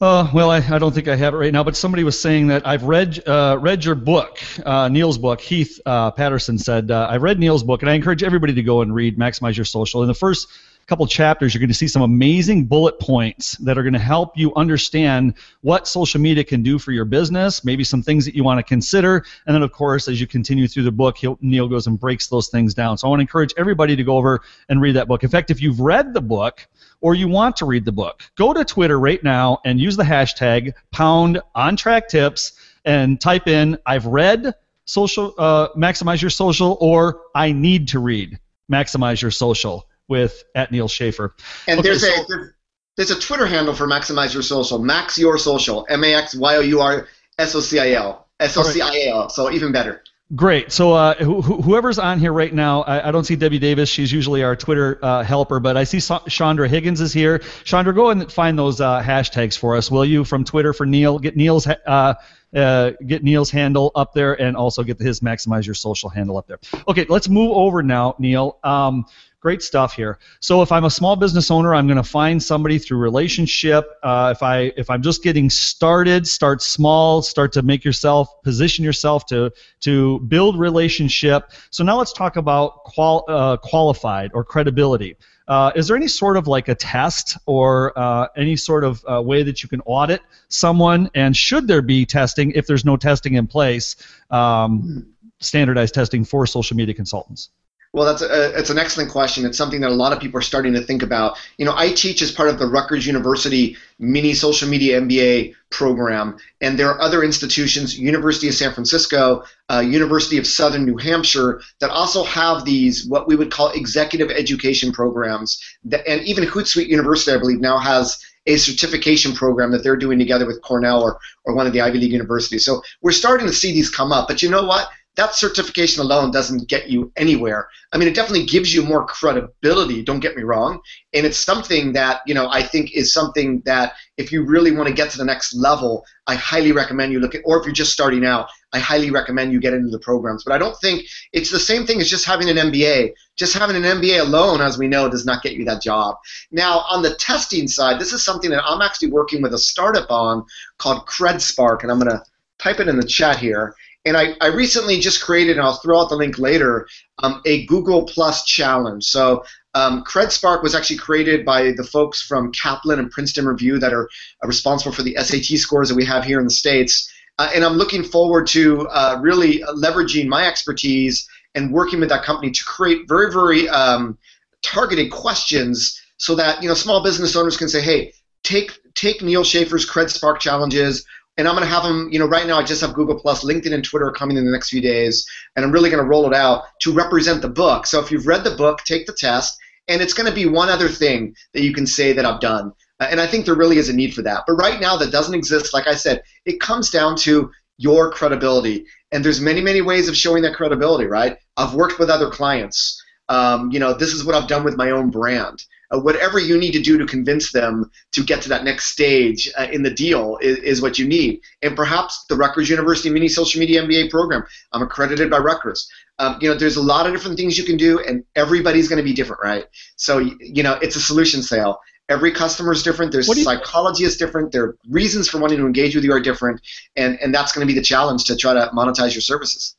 uh, 0.02 0.30
well, 0.32 0.50
I, 0.50 0.58
I 0.58 0.78
don't 0.78 0.94
think 0.94 1.08
I 1.08 1.16
have 1.16 1.34
it 1.34 1.36
right 1.36 1.52
now, 1.52 1.62
but 1.62 1.76
somebody 1.76 2.04
was 2.04 2.18
saying 2.18 2.46
that 2.46 2.66
I've 2.66 2.84
read 2.84 3.22
uh, 3.28 3.58
read 3.60 3.84
your 3.84 3.94
book, 3.94 4.38
uh, 4.64 4.88
Neil's 4.88 5.18
book. 5.18 5.42
Heath 5.42 5.78
uh, 5.84 6.10
Patterson 6.12 6.56
said 6.56 6.90
uh, 6.90 7.06
I 7.10 7.18
read 7.18 7.38
Neil's 7.38 7.62
book, 7.62 7.82
and 7.82 7.90
I 7.90 7.94
encourage 7.94 8.22
everybody 8.22 8.54
to 8.54 8.62
go 8.62 8.80
and 8.80 8.94
read 8.94 9.18
Maximize 9.18 9.56
Your 9.56 9.66
Social. 9.66 10.00
In 10.00 10.08
the 10.08 10.14
first 10.14 10.48
couple 10.90 11.06
chapters, 11.06 11.54
you're 11.54 11.60
going 11.60 11.68
to 11.68 11.74
see 11.74 11.86
some 11.86 12.02
amazing 12.02 12.64
bullet 12.64 12.98
points 12.98 13.52
that 13.58 13.78
are 13.78 13.84
going 13.84 13.92
to 13.92 13.98
help 14.00 14.36
you 14.36 14.52
understand 14.56 15.34
what 15.60 15.86
social 15.86 16.20
media 16.20 16.42
can 16.42 16.64
do 16.64 16.80
for 16.80 16.90
your 16.90 17.04
business, 17.04 17.64
maybe 17.64 17.84
some 17.84 18.02
things 18.02 18.24
that 18.24 18.34
you 18.34 18.42
want 18.42 18.58
to 18.58 18.64
consider, 18.64 19.24
and 19.46 19.54
then 19.54 19.62
of 19.62 19.70
course, 19.70 20.08
as 20.08 20.20
you 20.20 20.26
continue 20.26 20.66
through 20.66 20.82
the 20.82 20.90
book, 20.90 21.16
Neil 21.40 21.68
goes 21.68 21.86
and 21.86 21.98
breaks 21.98 22.26
those 22.26 22.48
things 22.48 22.74
down. 22.74 22.98
So 22.98 23.06
I 23.06 23.10
want 23.10 23.20
to 23.20 23.22
encourage 23.22 23.54
everybody 23.56 23.94
to 23.94 24.02
go 24.02 24.16
over 24.16 24.40
and 24.68 24.80
read 24.80 24.96
that 24.96 25.06
book. 25.06 25.22
In 25.22 25.30
fact, 25.30 25.52
if 25.52 25.62
you've 25.62 25.78
read 25.78 26.12
the 26.12 26.20
book 26.20 26.66
or 27.00 27.14
you 27.14 27.28
want 27.28 27.56
to 27.58 27.66
read 27.66 27.84
the 27.84 27.92
book, 27.92 28.22
go 28.34 28.52
to 28.52 28.64
Twitter 28.64 28.98
right 28.98 29.22
now 29.22 29.60
and 29.64 29.78
use 29.78 29.96
the 29.96 30.02
hashtag 30.02 30.72
pound 30.90 31.40
on 31.54 31.76
track 31.76 32.08
tips 32.08 32.54
and 32.84 33.20
type 33.20 33.46
in 33.46 33.78
I've 33.86 34.06
read 34.06 34.54
social 34.86 35.34
uh, 35.38 35.68
maximize 35.76 36.20
your 36.20 36.30
social 36.30 36.76
or 36.80 37.20
I 37.32 37.52
need 37.52 37.86
to 37.88 38.00
read 38.00 38.40
maximize 38.72 39.22
your 39.22 39.30
social 39.30 39.86
with 40.10 40.44
at 40.54 40.70
Neil 40.70 40.88
Schaefer. 40.88 41.34
And 41.66 41.78
okay, 41.78 41.88
there's 41.88 42.02
so, 42.02 42.34
a 42.34 42.50
there's 42.96 43.10
a 43.10 43.18
Twitter 43.18 43.46
handle 43.46 43.74
for 43.74 43.86
Maximize 43.86 44.34
Your 44.34 44.42
Social, 44.42 44.78
Max 44.78 45.16
Your 45.16 45.38
Social, 45.38 45.86
M 45.88 46.04
A 46.04 46.14
X 46.14 46.34
Y 46.34 46.56
O 46.56 46.60
U 46.60 46.80
R 46.80 47.08
S 47.38 47.54
O 47.54 47.60
C 47.60 47.78
I 47.78 47.92
L, 47.92 48.28
S 48.38 48.56
O 48.58 48.62
C 48.62 48.82
I 48.82 48.90
A 48.90 49.08
L. 49.10 49.30
So 49.30 49.50
even 49.50 49.72
better. 49.72 50.02
Great. 50.36 50.70
So 50.70 50.92
uh, 50.92 51.14
wh- 51.14 51.64
whoever's 51.64 51.98
on 51.98 52.20
here 52.20 52.32
right 52.32 52.54
now, 52.54 52.82
I, 52.82 53.08
I, 53.08 53.10
don't 53.10 53.24
see 53.24 53.34
Debbie 53.34 53.58
Davis. 53.58 53.88
She's 53.88 54.12
usually 54.12 54.44
our 54.44 54.54
Twitter 54.54 54.96
uh, 55.02 55.24
helper, 55.24 55.58
but 55.58 55.76
I 55.76 55.82
see 55.82 56.00
Chandra 56.28 56.68
Higgins 56.68 57.00
is 57.00 57.12
here. 57.12 57.40
Chandra, 57.64 57.92
go 57.92 58.10
and 58.10 58.30
find 58.30 58.56
those 58.56 58.80
uh, 58.80 59.02
hashtags 59.02 59.58
for 59.58 59.76
us, 59.76 59.90
will 59.90 60.04
you? 60.04 60.24
From 60.24 60.44
Twitter 60.44 60.72
for 60.72 60.86
Neil, 60.86 61.18
get 61.18 61.36
Neil's 61.36 61.66
uh, 61.66 62.14
uh, 62.54 62.92
get 63.06 63.22
Neil's 63.22 63.50
handle 63.50 63.92
up 63.94 64.12
there, 64.12 64.40
and 64.40 64.56
also 64.56 64.82
get 64.82 64.98
his 64.98 65.20
maximize 65.20 65.66
your 65.66 65.74
social 65.74 66.08
handle 66.08 66.36
up 66.36 66.46
there. 66.46 66.58
Okay, 66.88 67.06
let's 67.08 67.28
move 67.28 67.50
over 67.52 67.82
now, 67.82 68.14
Neil. 68.18 68.58
Um, 68.64 69.06
great 69.40 69.62
stuff 69.62 69.94
here. 69.94 70.18
So 70.40 70.62
if 70.62 70.70
I'm 70.70 70.84
a 70.84 70.90
small 70.90 71.16
business 71.16 71.50
owner, 71.50 71.74
I'm 71.74 71.86
going 71.86 71.96
to 71.96 72.02
find 72.02 72.42
somebody 72.42 72.78
through 72.78 72.98
relationship. 72.98 73.88
Uh, 74.02 74.32
if 74.36 74.42
I 74.42 74.72
if 74.76 74.90
I'm 74.90 75.02
just 75.02 75.22
getting 75.22 75.50
started, 75.50 76.26
start 76.26 76.62
small, 76.62 77.22
start 77.22 77.52
to 77.54 77.62
make 77.62 77.84
yourself 77.84 78.42
position 78.42 78.84
yourself 78.84 79.26
to 79.26 79.50
to 79.80 80.20
build 80.20 80.58
relationship. 80.58 81.50
So 81.70 81.84
now 81.84 81.98
let's 81.98 82.12
talk 82.12 82.36
about 82.36 82.84
qual, 82.84 83.24
uh, 83.28 83.56
qualified 83.56 84.30
or 84.34 84.44
credibility. 84.44 85.16
Uh, 85.50 85.72
is 85.74 85.88
there 85.88 85.96
any 85.96 86.06
sort 86.06 86.36
of 86.36 86.46
like 86.46 86.68
a 86.68 86.76
test 86.76 87.36
or 87.44 87.92
uh, 87.98 88.28
any 88.36 88.54
sort 88.54 88.84
of 88.84 89.04
uh, 89.12 89.20
way 89.20 89.42
that 89.42 89.64
you 89.64 89.68
can 89.68 89.80
audit 89.80 90.22
someone? 90.46 91.10
And 91.16 91.36
should 91.36 91.66
there 91.66 91.82
be 91.82 92.06
testing 92.06 92.52
if 92.52 92.68
there's 92.68 92.84
no 92.84 92.96
testing 92.96 93.34
in 93.34 93.48
place, 93.48 93.96
um, 94.30 95.08
standardized 95.40 95.92
testing 95.92 96.24
for 96.24 96.46
social 96.46 96.76
media 96.76 96.94
consultants? 96.94 97.50
Well, 97.92 98.06
that's 98.06 98.22
a, 98.22 98.56
it's 98.56 98.70
an 98.70 98.78
excellent 98.78 99.10
question. 99.10 99.44
It's 99.44 99.58
something 99.58 99.80
that 99.80 99.90
a 99.90 99.94
lot 99.94 100.12
of 100.12 100.20
people 100.20 100.38
are 100.38 100.42
starting 100.42 100.72
to 100.74 100.80
think 100.80 101.02
about. 101.02 101.36
You 101.58 101.64
know, 101.64 101.74
I 101.76 101.90
teach 101.90 102.22
as 102.22 102.30
part 102.30 102.48
of 102.48 102.60
the 102.60 102.68
Rutgers 102.68 103.04
University 103.04 103.76
mini 103.98 104.32
social 104.32 104.68
media 104.68 105.00
MBA 105.00 105.54
program, 105.70 106.36
and 106.60 106.78
there 106.78 106.88
are 106.88 107.00
other 107.00 107.24
institutions, 107.24 107.98
University 107.98 108.46
of 108.46 108.54
San 108.54 108.72
Francisco, 108.72 109.42
uh, 109.72 109.80
University 109.80 110.38
of 110.38 110.46
Southern 110.46 110.84
New 110.84 110.98
Hampshire, 110.98 111.60
that 111.80 111.90
also 111.90 112.22
have 112.22 112.64
these 112.64 113.06
what 113.06 113.26
we 113.26 113.34
would 113.34 113.50
call 113.50 113.70
executive 113.70 114.30
education 114.30 114.92
programs. 114.92 115.60
That, 115.82 116.06
and 116.06 116.22
even 116.22 116.44
Hootsuite 116.44 116.86
University, 116.86 117.34
I 117.34 117.38
believe, 117.38 117.60
now 117.60 117.78
has 117.78 118.24
a 118.46 118.56
certification 118.56 119.32
program 119.34 119.72
that 119.72 119.82
they're 119.82 119.96
doing 119.96 120.18
together 120.18 120.46
with 120.46 120.62
Cornell 120.62 121.02
or, 121.02 121.18
or 121.44 121.54
one 121.54 121.66
of 121.66 121.72
the 121.72 121.80
Ivy 121.80 121.98
League 121.98 122.12
universities. 122.12 122.64
So 122.64 122.82
we're 123.02 123.12
starting 123.12 123.46
to 123.46 123.52
see 123.52 123.72
these 123.72 123.90
come 123.90 124.12
up. 124.12 124.28
But 124.28 124.42
you 124.42 124.48
know 124.48 124.64
what? 124.64 124.88
That 125.16 125.34
certification 125.34 126.02
alone 126.02 126.30
doesn't 126.30 126.68
get 126.68 126.88
you 126.88 127.12
anywhere. 127.16 127.68
I 127.92 127.98
mean, 127.98 128.08
it 128.08 128.14
definitely 128.14 128.46
gives 128.46 128.72
you 128.72 128.82
more 128.82 129.04
credibility, 129.06 130.02
don't 130.02 130.20
get 130.20 130.36
me 130.36 130.44
wrong. 130.44 130.80
And 131.12 131.26
it's 131.26 131.36
something 131.36 131.92
that, 131.94 132.20
you 132.26 132.34
know, 132.34 132.48
I 132.48 132.62
think 132.62 132.94
is 132.94 133.12
something 133.12 133.60
that 133.64 133.94
if 134.16 134.30
you 134.30 134.44
really 134.44 134.70
want 134.70 134.88
to 134.88 134.94
get 134.94 135.10
to 135.10 135.18
the 135.18 135.24
next 135.24 135.54
level, 135.54 136.04
I 136.26 136.36
highly 136.36 136.70
recommend 136.70 137.12
you 137.12 137.18
look 137.18 137.34
at, 137.34 137.42
or 137.44 137.58
if 137.58 137.66
you're 137.66 137.74
just 137.74 137.92
starting 137.92 138.24
out, 138.24 138.48
I 138.72 138.78
highly 138.78 139.10
recommend 139.10 139.52
you 139.52 139.58
get 139.58 139.74
into 139.74 139.90
the 139.90 139.98
programs. 139.98 140.44
But 140.44 140.54
I 140.54 140.58
don't 140.58 140.78
think 140.78 141.02
it's 141.32 141.50
the 141.50 141.58
same 141.58 141.86
thing 141.86 142.00
as 142.00 142.08
just 142.08 142.24
having 142.24 142.48
an 142.48 142.56
MBA. 142.56 143.12
Just 143.36 143.54
having 143.54 143.76
an 143.76 143.82
MBA 143.82 144.20
alone, 144.20 144.60
as 144.60 144.78
we 144.78 144.86
know, 144.86 145.08
does 145.08 145.26
not 145.26 145.42
get 145.42 145.54
you 145.54 145.64
that 145.64 145.82
job. 145.82 146.16
Now, 146.52 146.84
on 146.88 147.02
the 147.02 147.14
testing 147.16 147.66
side, 147.66 148.00
this 148.00 148.12
is 148.12 148.24
something 148.24 148.50
that 148.50 148.62
I'm 148.64 148.80
actually 148.80 149.10
working 149.10 149.42
with 149.42 149.54
a 149.54 149.58
startup 149.58 150.10
on 150.10 150.44
called 150.78 151.06
CredSpark, 151.06 151.82
and 151.82 151.90
I'm 151.90 151.98
going 151.98 152.12
to 152.12 152.22
type 152.58 152.78
it 152.78 152.88
in 152.88 152.96
the 152.96 153.06
chat 153.06 153.38
here. 153.38 153.74
And 154.04 154.16
I, 154.16 154.34
I 154.40 154.46
recently 154.46 154.98
just 154.98 155.22
created, 155.22 155.56
and 155.56 155.66
I'll 155.66 155.76
throw 155.76 156.00
out 156.00 156.08
the 156.08 156.16
link 156.16 156.38
later, 156.38 156.88
um, 157.18 157.42
a 157.44 157.66
Google 157.66 158.04
Plus 158.04 158.44
challenge. 158.44 159.04
So 159.04 159.44
um, 159.74 160.04
CredSpark 160.04 160.62
was 160.62 160.74
actually 160.74 160.96
created 160.96 161.44
by 161.44 161.72
the 161.72 161.84
folks 161.84 162.22
from 162.22 162.50
Kaplan 162.52 162.98
and 162.98 163.10
Princeton 163.10 163.46
Review 163.46 163.78
that 163.78 163.92
are 163.92 164.08
uh, 164.42 164.46
responsible 164.46 164.92
for 164.92 165.02
the 165.02 165.16
SAT 165.16 165.58
scores 165.58 165.88
that 165.90 165.96
we 165.96 166.04
have 166.06 166.24
here 166.24 166.38
in 166.38 166.44
the 166.44 166.50
States. 166.50 167.10
Uh, 167.38 167.50
and 167.54 167.64
I'm 167.64 167.74
looking 167.74 168.02
forward 168.02 168.46
to 168.48 168.88
uh, 168.88 169.18
really 169.20 169.60
leveraging 169.60 170.26
my 170.28 170.46
expertise 170.46 171.28
and 171.54 171.72
working 171.72 172.00
with 172.00 172.08
that 172.08 172.22
company 172.22 172.52
to 172.52 172.64
create 172.64 173.08
very, 173.08 173.32
very 173.32 173.68
um, 173.68 174.18
targeted 174.62 175.10
questions 175.10 176.00
so 176.16 176.34
that 176.34 176.62
you 176.62 176.68
know 176.68 176.74
small 176.74 177.02
business 177.02 177.34
owners 177.34 177.56
can 177.56 177.68
say, 177.68 177.80
hey, 177.80 178.12
take 178.44 178.78
take 178.94 179.22
Neil 179.22 179.44
Schaefer's 179.44 179.88
CredSpark 179.88 180.38
challenges 180.38 181.04
and 181.36 181.48
I'm 181.48 181.54
going 181.54 181.66
to 181.66 181.72
have 181.72 181.82
them, 181.82 182.08
you 182.12 182.18
know, 182.18 182.26
right 182.26 182.46
now 182.46 182.58
I 182.58 182.64
just 182.64 182.80
have 182.82 182.94
Google 182.94 183.18
Plus, 183.18 183.44
LinkedIn, 183.44 183.72
and 183.72 183.84
Twitter 183.84 184.10
coming 184.10 184.36
in 184.36 184.44
the 184.44 184.50
next 184.50 184.70
few 184.70 184.80
days, 184.80 185.26
and 185.56 185.64
I'm 185.64 185.72
really 185.72 185.90
going 185.90 186.02
to 186.02 186.08
roll 186.08 186.26
it 186.26 186.34
out 186.34 186.64
to 186.82 186.92
represent 186.92 187.42
the 187.42 187.48
book. 187.48 187.86
So 187.86 188.00
if 188.00 188.10
you've 188.10 188.26
read 188.26 188.44
the 188.44 188.56
book, 188.56 188.80
take 188.84 189.06
the 189.06 189.14
test, 189.14 189.56
and 189.88 190.02
it's 190.02 190.14
going 190.14 190.28
to 190.28 190.34
be 190.34 190.46
one 190.46 190.68
other 190.68 190.88
thing 190.88 191.34
that 191.54 191.62
you 191.62 191.72
can 191.72 191.86
say 191.86 192.12
that 192.12 192.24
I've 192.24 192.40
done. 192.40 192.72
Uh, 193.00 193.08
and 193.10 193.20
I 193.20 193.26
think 193.26 193.46
there 193.46 193.54
really 193.54 193.78
is 193.78 193.88
a 193.88 193.96
need 193.96 194.14
for 194.14 194.22
that. 194.22 194.44
But 194.46 194.54
right 194.54 194.80
now, 194.80 194.96
that 194.96 195.12
doesn't 195.12 195.34
exist. 195.34 195.72
Like 195.72 195.86
I 195.86 195.94
said, 195.94 196.22
it 196.44 196.60
comes 196.60 196.90
down 196.90 197.16
to 197.18 197.50
your 197.78 198.10
credibility, 198.10 198.84
and 199.10 199.24
there's 199.24 199.40
many, 199.40 199.62
many 199.62 199.80
ways 199.80 200.08
of 200.08 200.16
showing 200.16 200.42
that 200.42 200.54
credibility. 200.54 201.06
Right? 201.06 201.38
I've 201.56 201.74
worked 201.74 201.98
with 201.98 202.10
other 202.10 202.30
clients. 202.30 203.02
Um, 203.28 203.70
you 203.70 203.78
know, 203.78 203.94
this 203.94 204.12
is 204.12 204.24
what 204.24 204.34
I've 204.34 204.48
done 204.48 204.64
with 204.64 204.76
my 204.76 204.90
own 204.90 205.10
brand 205.10 205.64
uh, 205.90 205.98
whatever 205.98 206.38
you 206.38 206.56
need 206.56 206.72
to 206.72 206.80
do 206.80 206.98
to 206.98 207.06
convince 207.06 207.52
them 207.52 207.90
to 208.12 208.22
get 208.22 208.42
to 208.42 208.48
that 208.48 208.64
next 208.64 208.86
stage 208.86 209.50
uh, 209.58 209.66
in 209.72 209.82
the 209.82 209.90
deal 209.90 210.38
is, 210.40 210.58
is, 210.58 210.82
what 210.82 210.98
you 210.98 211.06
need. 211.06 211.40
And 211.62 211.76
perhaps 211.76 212.24
the 212.28 212.36
Rutgers 212.36 212.68
University 212.68 213.10
Mini 213.10 213.28
Social 213.28 213.58
Media 213.58 213.82
MBA 213.82 214.10
program. 214.10 214.44
I'm 214.72 214.82
accredited 214.82 215.30
by 215.30 215.38
Rutgers. 215.38 215.90
Um, 216.18 216.38
you 216.40 216.48
know, 216.48 216.56
there's 216.56 216.76
a 216.76 216.82
lot 216.82 217.06
of 217.06 217.12
different 217.12 217.36
things 217.36 217.58
you 217.58 217.64
can 217.64 217.76
do, 217.76 217.98
and 218.00 218.24
everybody's 218.36 218.88
going 218.88 218.98
to 218.98 219.02
be 219.02 219.12
different, 219.12 219.42
right? 219.42 219.64
So, 219.96 220.18
you 220.18 220.62
know, 220.62 220.74
it's 220.74 220.96
a 220.96 221.00
solution 221.00 221.42
sale. 221.42 221.80
Every 222.08 222.32
customer 222.32 222.72
is 222.72 222.82
different. 222.82 223.12
Their 223.12 223.22
psychology 223.22 224.04
is 224.04 224.16
different. 224.16 224.50
Their 224.50 224.74
reasons 224.88 225.28
for 225.28 225.38
wanting 225.38 225.58
to 225.58 225.66
engage 225.66 225.94
with 225.94 226.02
you 226.02 226.12
are 226.12 226.20
different, 226.20 226.60
and 226.96 227.16
and 227.20 227.32
that's 227.32 227.52
going 227.52 227.66
to 227.66 227.72
be 227.72 227.78
the 227.78 227.84
challenge 227.84 228.24
to 228.24 228.36
try 228.36 228.52
to 228.52 228.68
monetize 228.74 229.14
your 229.14 229.20
services. 229.20 229.76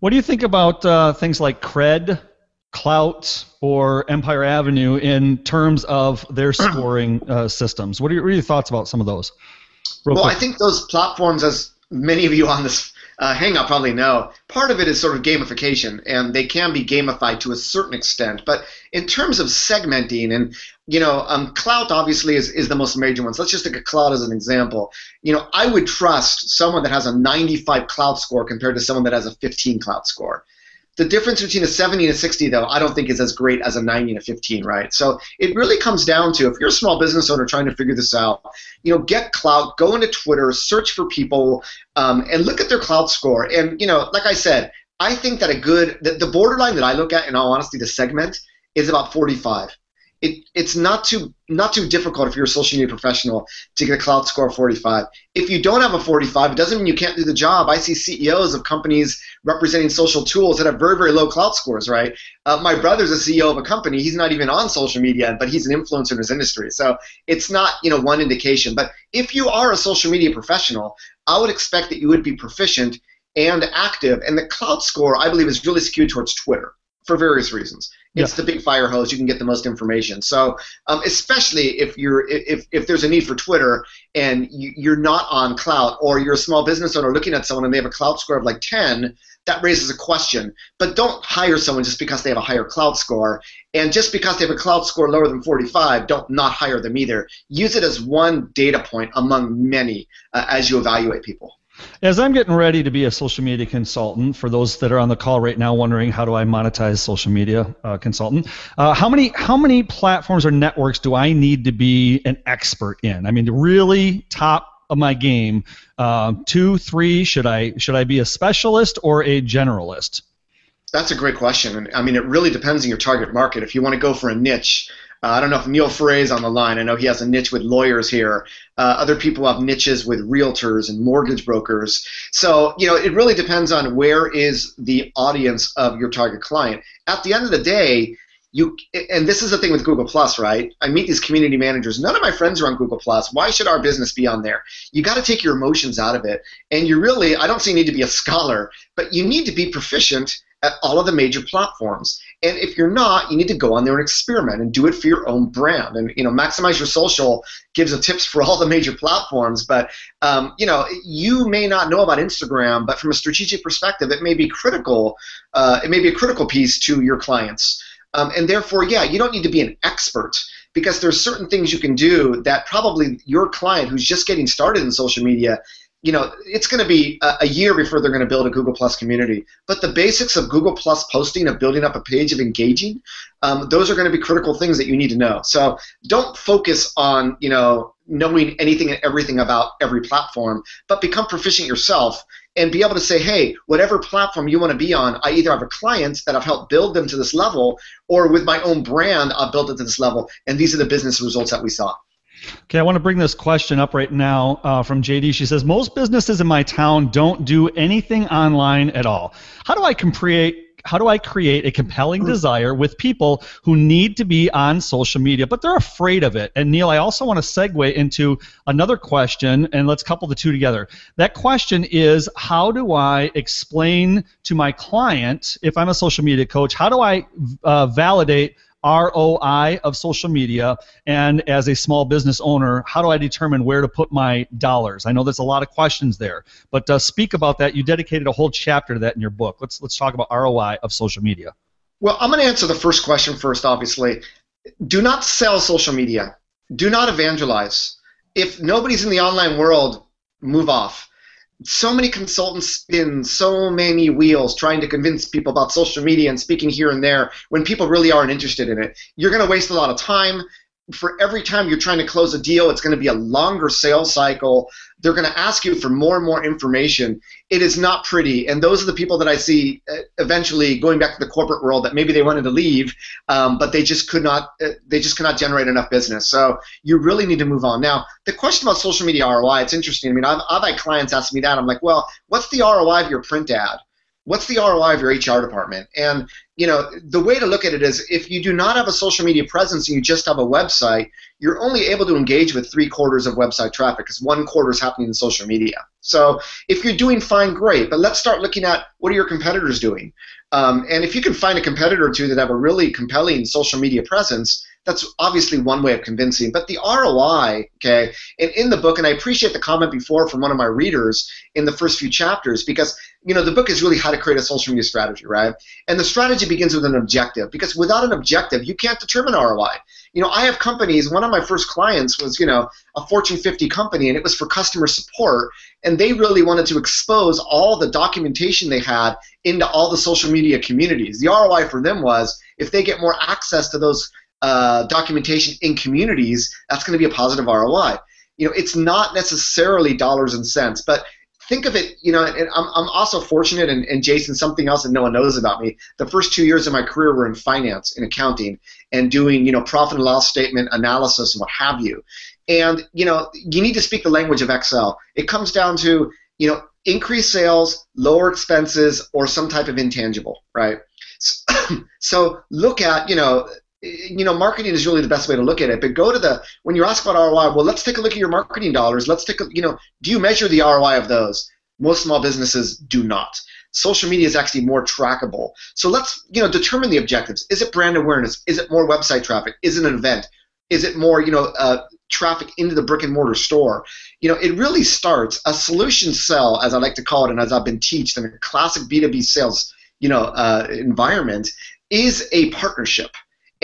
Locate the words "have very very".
60.64-61.12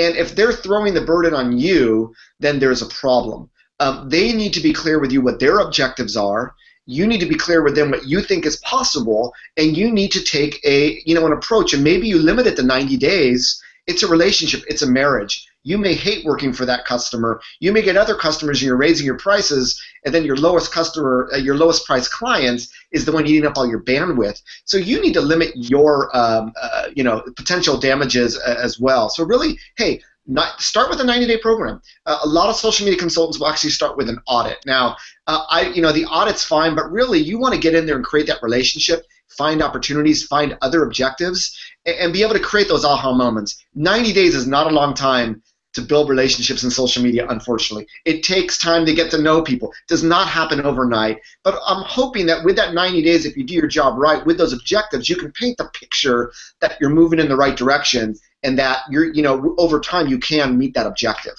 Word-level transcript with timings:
and 0.00 0.16
if 0.16 0.34
they're 0.34 0.52
throwing 0.52 0.94
the 0.94 1.08
burden 1.12 1.34
on 1.34 1.58
you, 1.58 2.14
then 2.38 2.58
there's 2.58 2.82
a 2.82 2.86
problem. 2.86 3.50
Um, 3.80 4.08
they 4.08 4.32
need 4.32 4.52
to 4.54 4.60
be 4.60 4.72
clear 4.72 4.98
with 4.98 5.12
you 5.12 5.20
what 5.20 5.40
their 5.40 5.58
objectives 5.58 6.16
are. 6.16 6.54
You 6.86 7.06
need 7.06 7.20
to 7.20 7.26
be 7.26 7.34
clear 7.34 7.62
with 7.62 7.74
them 7.74 7.90
what 7.90 8.06
you 8.06 8.20
think 8.22 8.46
is 8.46 8.56
possible, 8.56 9.32
and 9.56 9.76
you 9.76 9.92
need 9.92 10.12
to 10.12 10.22
take 10.22 10.58
a 10.64 11.02
you 11.04 11.14
know 11.14 11.26
an 11.26 11.32
approach. 11.32 11.74
And 11.74 11.84
maybe 11.84 12.08
you 12.08 12.18
limit 12.18 12.46
it 12.46 12.56
to 12.56 12.62
90 12.62 12.96
days. 12.96 13.62
It's 13.86 14.02
a 14.02 14.08
relationship. 14.08 14.62
It's 14.68 14.82
a 14.82 14.90
marriage. 14.90 15.46
You 15.62 15.78
may 15.78 15.94
hate 15.94 16.24
working 16.24 16.52
for 16.52 16.64
that 16.66 16.84
customer. 16.84 17.40
You 17.60 17.72
may 17.72 17.82
get 17.82 17.96
other 17.96 18.14
customers 18.14 18.60
and 18.60 18.66
you're 18.66 18.76
raising 18.76 19.06
your 19.06 19.18
prices, 19.18 19.80
and 20.04 20.14
then 20.14 20.24
your 20.24 20.36
lowest 20.36 20.72
customer, 20.72 21.28
uh, 21.32 21.36
your 21.36 21.56
lowest 21.56 21.86
price 21.86 22.08
clients 22.08 22.72
is 22.92 23.04
the 23.04 23.12
one 23.12 23.26
eating 23.26 23.46
up 23.46 23.56
all 23.56 23.68
your 23.68 23.82
bandwidth. 23.82 24.40
So 24.64 24.76
you 24.76 25.00
need 25.00 25.14
to 25.14 25.20
limit 25.20 25.52
your, 25.54 26.14
um, 26.16 26.52
uh, 26.60 26.88
you 26.94 27.04
know, 27.04 27.22
potential 27.36 27.76
damages 27.76 28.38
uh, 28.38 28.56
as 28.58 28.80
well. 28.80 29.08
So 29.10 29.24
really, 29.24 29.58
hey, 29.76 30.00
not, 30.26 30.60
start 30.60 30.90
with 30.90 31.00
a 31.00 31.04
90-day 31.04 31.38
program. 31.38 31.80
Uh, 32.06 32.18
a 32.22 32.28
lot 32.28 32.48
of 32.48 32.56
social 32.56 32.84
media 32.84 32.98
consultants 32.98 33.38
will 33.38 33.48
actually 33.48 33.70
start 33.70 33.96
with 33.96 34.08
an 34.08 34.18
audit. 34.26 34.58
Now, 34.64 34.96
uh, 35.26 35.44
I, 35.50 35.68
you 35.70 35.82
know, 35.82 35.92
the 35.92 36.04
audit's 36.04 36.44
fine, 36.44 36.74
but 36.74 36.90
really, 36.90 37.18
you 37.18 37.38
want 37.38 37.54
to 37.54 37.60
get 37.60 37.74
in 37.74 37.84
there 37.84 37.96
and 37.96 38.04
create 38.04 38.26
that 38.28 38.42
relationship, 38.42 39.04
find 39.36 39.62
opportunities, 39.62 40.24
find 40.26 40.56
other 40.62 40.84
objectives, 40.84 41.58
and 41.84 42.12
be 42.12 42.22
able 42.22 42.34
to 42.34 42.40
create 42.40 42.68
those 42.68 42.84
aha 42.84 43.12
moments. 43.12 43.64
90 43.74 44.12
days 44.12 44.34
is 44.34 44.46
not 44.46 44.66
a 44.66 44.74
long 44.74 44.94
time 44.94 45.42
to 45.74 45.80
build 45.80 46.08
relationships 46.08 46.64
in 46.64 46.70
social 46.70 47.02
media, 47.02 47.26
unfortunately. 47.28 47.86
It 48.04 48.22
takes 48.22 48.58
time 48.58 48.84
to 48.86 48.94
get 48.94 49.10
to 49.12 49.22
know 49.22 49.42
people. 49.42 49.70
It 49.70 49.88
does 49.88 50.02
not 50.02 50.28
happen 50.28 50.60
overnight. 50.60 51.20
But 51.44 51.60
I'm 51.66 51.84
hoping 51.84 52.26
that 52.26 52.44
with 52.44 52.56
that 52.56 52.74
90 52.74 53.02
days, 53.02 53.24
if 53.24 53.36
you 53.36 53.44
do 53.44 53.54
your 53.54 53.68
job 53.68 53.98
right 53.98 54.24
with 54.26 54.38
those 54.38 54.52
objectives, 54.52 55.08
you 55.08 55.16
can 55.16 55.32
paint 55.32 55.58
the 55.58 55.70
picture 55.72 56.32
that 56.60 56.76
you're 56.80 56.90
moving 56.90 57.18
in 57.18 57.28
the 57.28 57.36
right 57.36 57.56
direction 57.56 58.16
and 58.42 58.58
that 58.58 58.80
you're, 58.90 59.12
you 59.12 59.22
know, 59.22 59.54
over 59.58 59.78
time 59.78 60.08
you 60.08 60.18
can 60.18 60.58
meet 60.58 60.74
that 60.74 60.86
objective. 60.86 61.34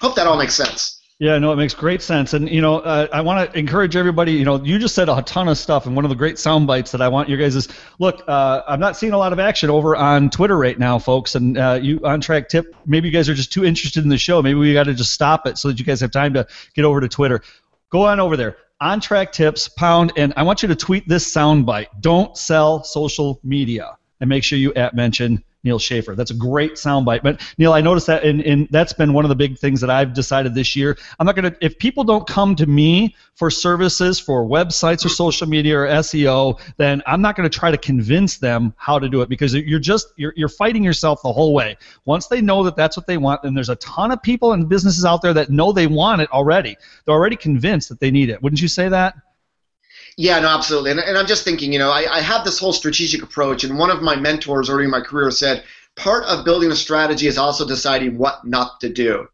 Hope 0.00 0.14
that 0.14 0.26
all 0.26 0.36
makes 0.36 0.54
sense. 0.54 0.97
Yeah, 1.20 1.36
no, 1.38 1.52
it 1.52 1.56
makes 1.56 1.74
great 1.74 2.00
sense. 2.00 2.32
And, 2.32 2.48
you 2.48 2.60
know, 2.60 2.78
uh, 2.78 3.08
I 3.12 3.22
want 3.22 3.50
to 3.50 3.58
encourage 3.58 3.96
everybody, 3.96 4.32
you 4.34 4.44
know, 4.44 4.62
you 4.62 4.78
just 4.78 4.94
said 4.94 5.08
a 5.08 5.20
ton 5.22 5.48
of 5.48 5.58
stuff. 5.58 5.86
And 5.86 5.96
one 5.96 6.04
of 6.04 6.10
the 6.10 6.14
great 6.14 6.38
sound 6.38 6.68
bites 6.68 6.92
that 6.92 7.02
I 7.02 7.08
want 7.08 7.28
you 7.28 7.36
guys 7.36 7.56
is 7.56 7.66
look, 7.98 8.22
uh, 8.28 8.62
I'm 8.68 8.78
not 8.78 8.96
seeing 8.96 9.12
a 9.12 9.18
lot 9.18 9.32
of 9.32 9.40
action 9.40 9.68
over 9.68 9.96
on 9.96 10.30
Twitter 10.30 10.56
right 10.56 10.78
now, 10.78 11.00
folks. 11.00 11.34
And 11.34 11.58
uh, 11.58 11.80
you 11.82 11.98
on 12.04 12.20
track 12.20 12.48
tip, 12.48 12.72
maybe 12.86 13.08
you 13.08 13.12
guys 13.12 13.28
are 13.28 13.34
just 13.34 13.52
too 13.52 13.64
interested 13.64 14.04
in 14.04 14.10
the 14.10 14.18
show. 14.18 14.40
Maybe 14.42 14.60
we 14.60 14.72
got 14.72 14.84
to 14.84 14.94
just 14.94 15.12
stop 15.12 15.44
it 15.48 15.58
so 15.58 15.66
that 15.68 15.80
you 15.80 15.84
guys 15.84 16.00
have 16.02 16.12
time 16.12 16.34
to 16.34 16.46
get 16.74 16.84
over 16.84 17.00
to 17.00 17.08
Twitter. 17.08 17.42
Go 17.90 18.02
on 18.02 18.20
over 18.20 18.36
there. 18.36 18.56
On 18.80 19.00
track 19.00 19.32
tips, 19.32 19.68
pound, 19.68 20.12
and 20.16 20.32
I 20.36 20.44
want 20.44 20.62
you 20.62 20.68
to 20.68 20.76
tweet 20.76 21.08
this 21.08 21.26
sound 21.32 21.66
bite. 21.66 21.88
Don't 22.00 22.36
sell 22.36 22.84
social 22.84 23.40
media. 23.42 23.98
And 24.20 24.28
make 24.28 24.44
sure 24.44 24.56
you 24.56 24.72
at 24.74 24.94
mention 24.94 25.42
Neal 25.64 25.78
Schaefer. 25.78 26.14
That's 26.14 26.30
a 26.30 26.34
great 26.34 26.74
soundbite. 26.74 27.22
But 27.22 27.40
Neil, 27.58 27.72
I 27.72 27.80
noticed 27.80 28.06
that, 28.06 28.24
and, 28.24 28.40
and 28.42 28.68
that's 28.70 28.92
been 28.92 29.12
one 29.12 29.24
of 29.24 29.28
the 29.28 29.34
big 29.34 29.58
things 29.58 29.80
that 29.80 29.90
I've 29.90 30.14
decided 30.14 30.54
this 30.54 30.76
year. 30.76 30.96
I'm 31.18 31.26
not 31.26 31.34
gonna 31.34 31.54
if 31.60 31.78
people 31.78 32.04
don't 32.04 32.26
come 32.26 32.54
to 32.56 32.66
me 32.66 33.16
for 33.34 33.50
services 33.50 34.20
for 34.20 34.44
websites 34.44 35.04
or 35.04 35.08
social 35.08 35.48
media 35.48 35.78
or 35.78 35.86
SEO, 35.86 36.60
then 36.76 37.02
I'm 37.06 37.20
not 37.20 37.34
gonna 37.34 37.48
try 37.48 37.70
to 37.70 37.78
convince 37.78 38.38
them 38.38 38.72
how 38.76 38.98
to 38.98 39.08
do 39.08 39.20
it 39.22 39.28
because 39.28 39.54
you're 39.54 39.80
just 39.80 40.08
you're 40.16 40.32
you're 40.36 40.48
fighting 40.48 40.84
yourself 40.84 41.20
the 41.22 41.32
whole 41.32 41.52
way. 41.52 41.76
Once 42.04 42.28
they 42.28 42.40
know 42.40 42.62
that 42.62 42.76
that's 42.76 42.96
what 42.96 43.06
they 43.06 43.18
want, 43.18 43.42
then 43.42 43.54
there's 43.54 43.70
a 43.70 43.76
ton 43.76 44.12
of 44.12 44.22
people 44.22 44.52
and 44.52 44.68
businesses 44.68 45.04
out 45.04 45.22
there 45.22 45.34
that 45.34 45.50
know 45.50 45.72
they 45.72 45.88
want 45.88 46.20
it 46.20 46.30
already. 46.30 46.76
They're 47.04 47.14
already 47.14 47.36
convinced 47.36 47.88
that 47.88 47.98
they 47.98 48.10
need 48.10 48.30
it. 48.30 48.40
Wouldn't 48.42 48.62
you 48.62 48.68
say 48.68 48.88
that? 48.88 49.14
Yeah, 50.18 50.40
no, 50.40 50.48
absolutely. 50.48 50.90
And, 50.90 50.98
and 50.98 51.16
I'm 51.16 51.28
just 51.28 51.44
thinking, 51.44 51.72
you 51.72 51.78
know, 51.78 51.92
I, 51.92 52.16
I 52.16 52.20
have 52.20 52.44
this 52.44 52.58
whole 52.58 52.72
strategic 52.72 53.22
approach, 53.22 53.62
and 53.62 53.78
one 53.78 53.88
of 53.88 54.02
my 54.02 54.16
mentors 54.16 54.68
early 54.68 54.82
in 54.82 54.90
my 54.90 55.00
career 55.00 55.30
said, 55.30 55.62
part 55.94 56.24
of 56.24 56.44
building 56.44 56.72
a 56.72 56.76
strategy 56.76 57.28
is 57.28 57.38
also 57.38 57.64
deciding 57.64 58.18
what 58.18 58.44
not 58.44 58.80
to 58.80 58.88
do. 58.88 59.28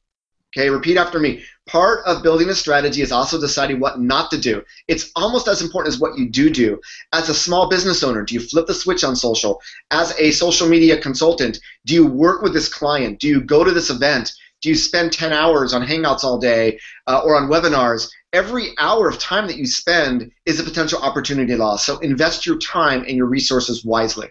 Okay, 0.54 0.68
repeat 0.68 0.98
after 0.98 1.18
me. 1.18 1.42
Part 1.66 2.04
of 2.04 2.22
building 2.22 2.50
a 2.50 2.54
strategy 2.54 3.00
is 3.00 3.12
also 3.12 3.40
deciding 3.40 3.80
what 3.80 3.98
not 3.98 4.30
to 4.32 4.38
do. 4.38 4.62
It's 4.86 5.10
almost 5.16 5.48
as 5.48 5.62
important 5.62 5.94
as 5.94 6.00
what 6.00 6.18
you 6.18 6.28
do 6.28 6.50
do. 6.50 6.78
As 7.14 7.30
a 7.30 7.34
small 7.34 7.70
business 7.70 8.02
owner, 8.02 8.22
do 8.22 8.34
you 8.34 8.40
flip 8.40 8.66
the 8.66 8.74
switch 8.74 9.04
on 9.04 9.16
social? 9.16 9.62
As 9.90 10.14
a 10.18 10.32
social 10.32 10.68
media 10.68 11.00
consultant, 11.00 11.58
do 11.86 11.94
you 11.94 12.06
work 12.06 12.42
with 12.42 12.52
this 12.52 12.68
client? 12.68 13.20
Do 13.20 13.26
you 13.26 13.40
go 13.40 13.64
to 13.64 13.72
this 13.72 13.88
event? 13.88 14.30
Do 14.60 14.68
you 14.68 14.74
spend 14.74 15.12
10 15.12 15.32
hours 15.32 15.72
on 15.74 15.86
Hangouts 15.86 16.24
all 16.24 16.38
day 16.38 16.78
uh, 17.06 17.22
or 17.24 17.36
on 17.36 17.48
webinars? 17.48 18.10
Every 18.34 18.74
hour 18.78 19.08
of 19.08 19.18
time 19.18 19.46
that 19.46 19.56
you 19.56 19.66
spend 19.66 20.30
is 20.44 20.60
a 20.60 20.64
potential 20.64 21.00
opportunity 21.00 21.56
loss. 21.56 21.86
So 21.86 21.98
invest 22.00 22.44
your 22.44 22.58
time 22.58 23.04
and 23.06 23.16
your 23.16 23.26
resources 23.26 23.84
wisely. 23.84 24.28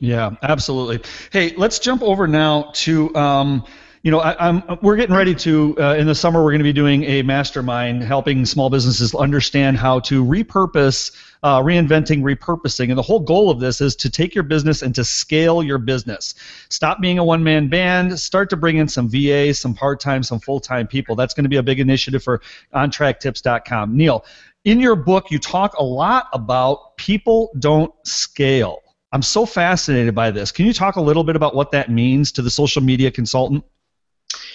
Yeah, 0.00 0.30
absolutely. 0.42 1.00
Hey, 1.30 1.54
let's 1.56 1.78
jump 1.78 2.02
over 2.02 2.26
now 2.26 2.70
to. 2.74 3.14
Um, 3.14 3.64
you 4.02 4.10
know, 4.10 4.18
I, 4.18 4.48
am 4.48 4.64
we're 4.82 4.96
getting 4.96 5.14
ready 5.14 5.32
to 5.36 5.76
uh, 5.78 5.94
in 5.94 6.08
the 6.08 6.14
summer 6.14 6.42
we're 6.42 6.50
going 6.50 6.58
to 6.58 6.64
be 6.64 6.72
doing 6.72 7.04
a 7.04 7.22
mastermind 7.22 8.02
helping 8.02 8.44
small 8.44 8.68
businesses 8.68 9.14
understand 9.14 9.76
how 9.76 10.00
to 10.00 10.24
repurpose, 10.24 11.12
uh, 11.44 11.60
reinventing 11.60 12.22
repurposing, 12.22 12.88
and 12.88 12.98
the 12.98 13.02
whole 13.02 13.20
goal 13.20 13.48
of 13.48 13.60
this 13.60 13.80
is 13.80 13.94
to 13.96 14.10
take 14.10 14.34
your 14.34 14.42
business 14.42 14.82
and 14.82 14.92
to 14.96 15.04
scale 15.04 15.62
your 15.62 15.78
business. 15.78 16.34
Stop 16.68 17.00
being 17.00 17.20
a 17.20 17.24
one-man 17.24 17.68
band. 17.68 18.18
Start 18.18 18.50
to 18.50 18.56
bring 18.56 18.78
in 18.78 18.88
some 18.88 19.08
VAs, 19.08 19.60
some 19.60 19.72
part-time, 19.72 20.24
some 20.24 20.40
full-time 20.40 20.88
people. 20.88 21.14
That's 21.14 21.32
going 21.32 21.44
to 21.44 21.50
be 21.50 21.58
a 21.58 21.62
big 21.62 21.78
initiative 21.78 22.24
for 22.24 22.42
OnTrackTips.com. 22.74 23.96
Neil, 23.96 24.24
in 24.64 24.80
your 24.80 24.96
book 24.96 25.30
you 25.30 25.38
talk 25.38 25.74
a 25.78 25.84
lot 25.84 26.26
about 26.32 26.96
people 26.96 27.52
don't 27.60 27.94
scale. 28.04 28.80
I'm 29.12 29.22
so 29.22 29.46
fascinated 29.46 30.14
by 30.14 30.32
this. 30.32 30.50
Can 30.50 30.66
you 30.66 30.72
talk 30.72 30.96
a 30.96 31.00
little 31.00 31.22
bit 31.22 31.36
about 31.36 31.54
what 31.54 31.70
that 31.70 31.88
means 31.88 32.32
to 32.32 32.42
the 32.42 32.50
social 32.50 32.82
media 32.82 33.10
consultant? 33.10 33.62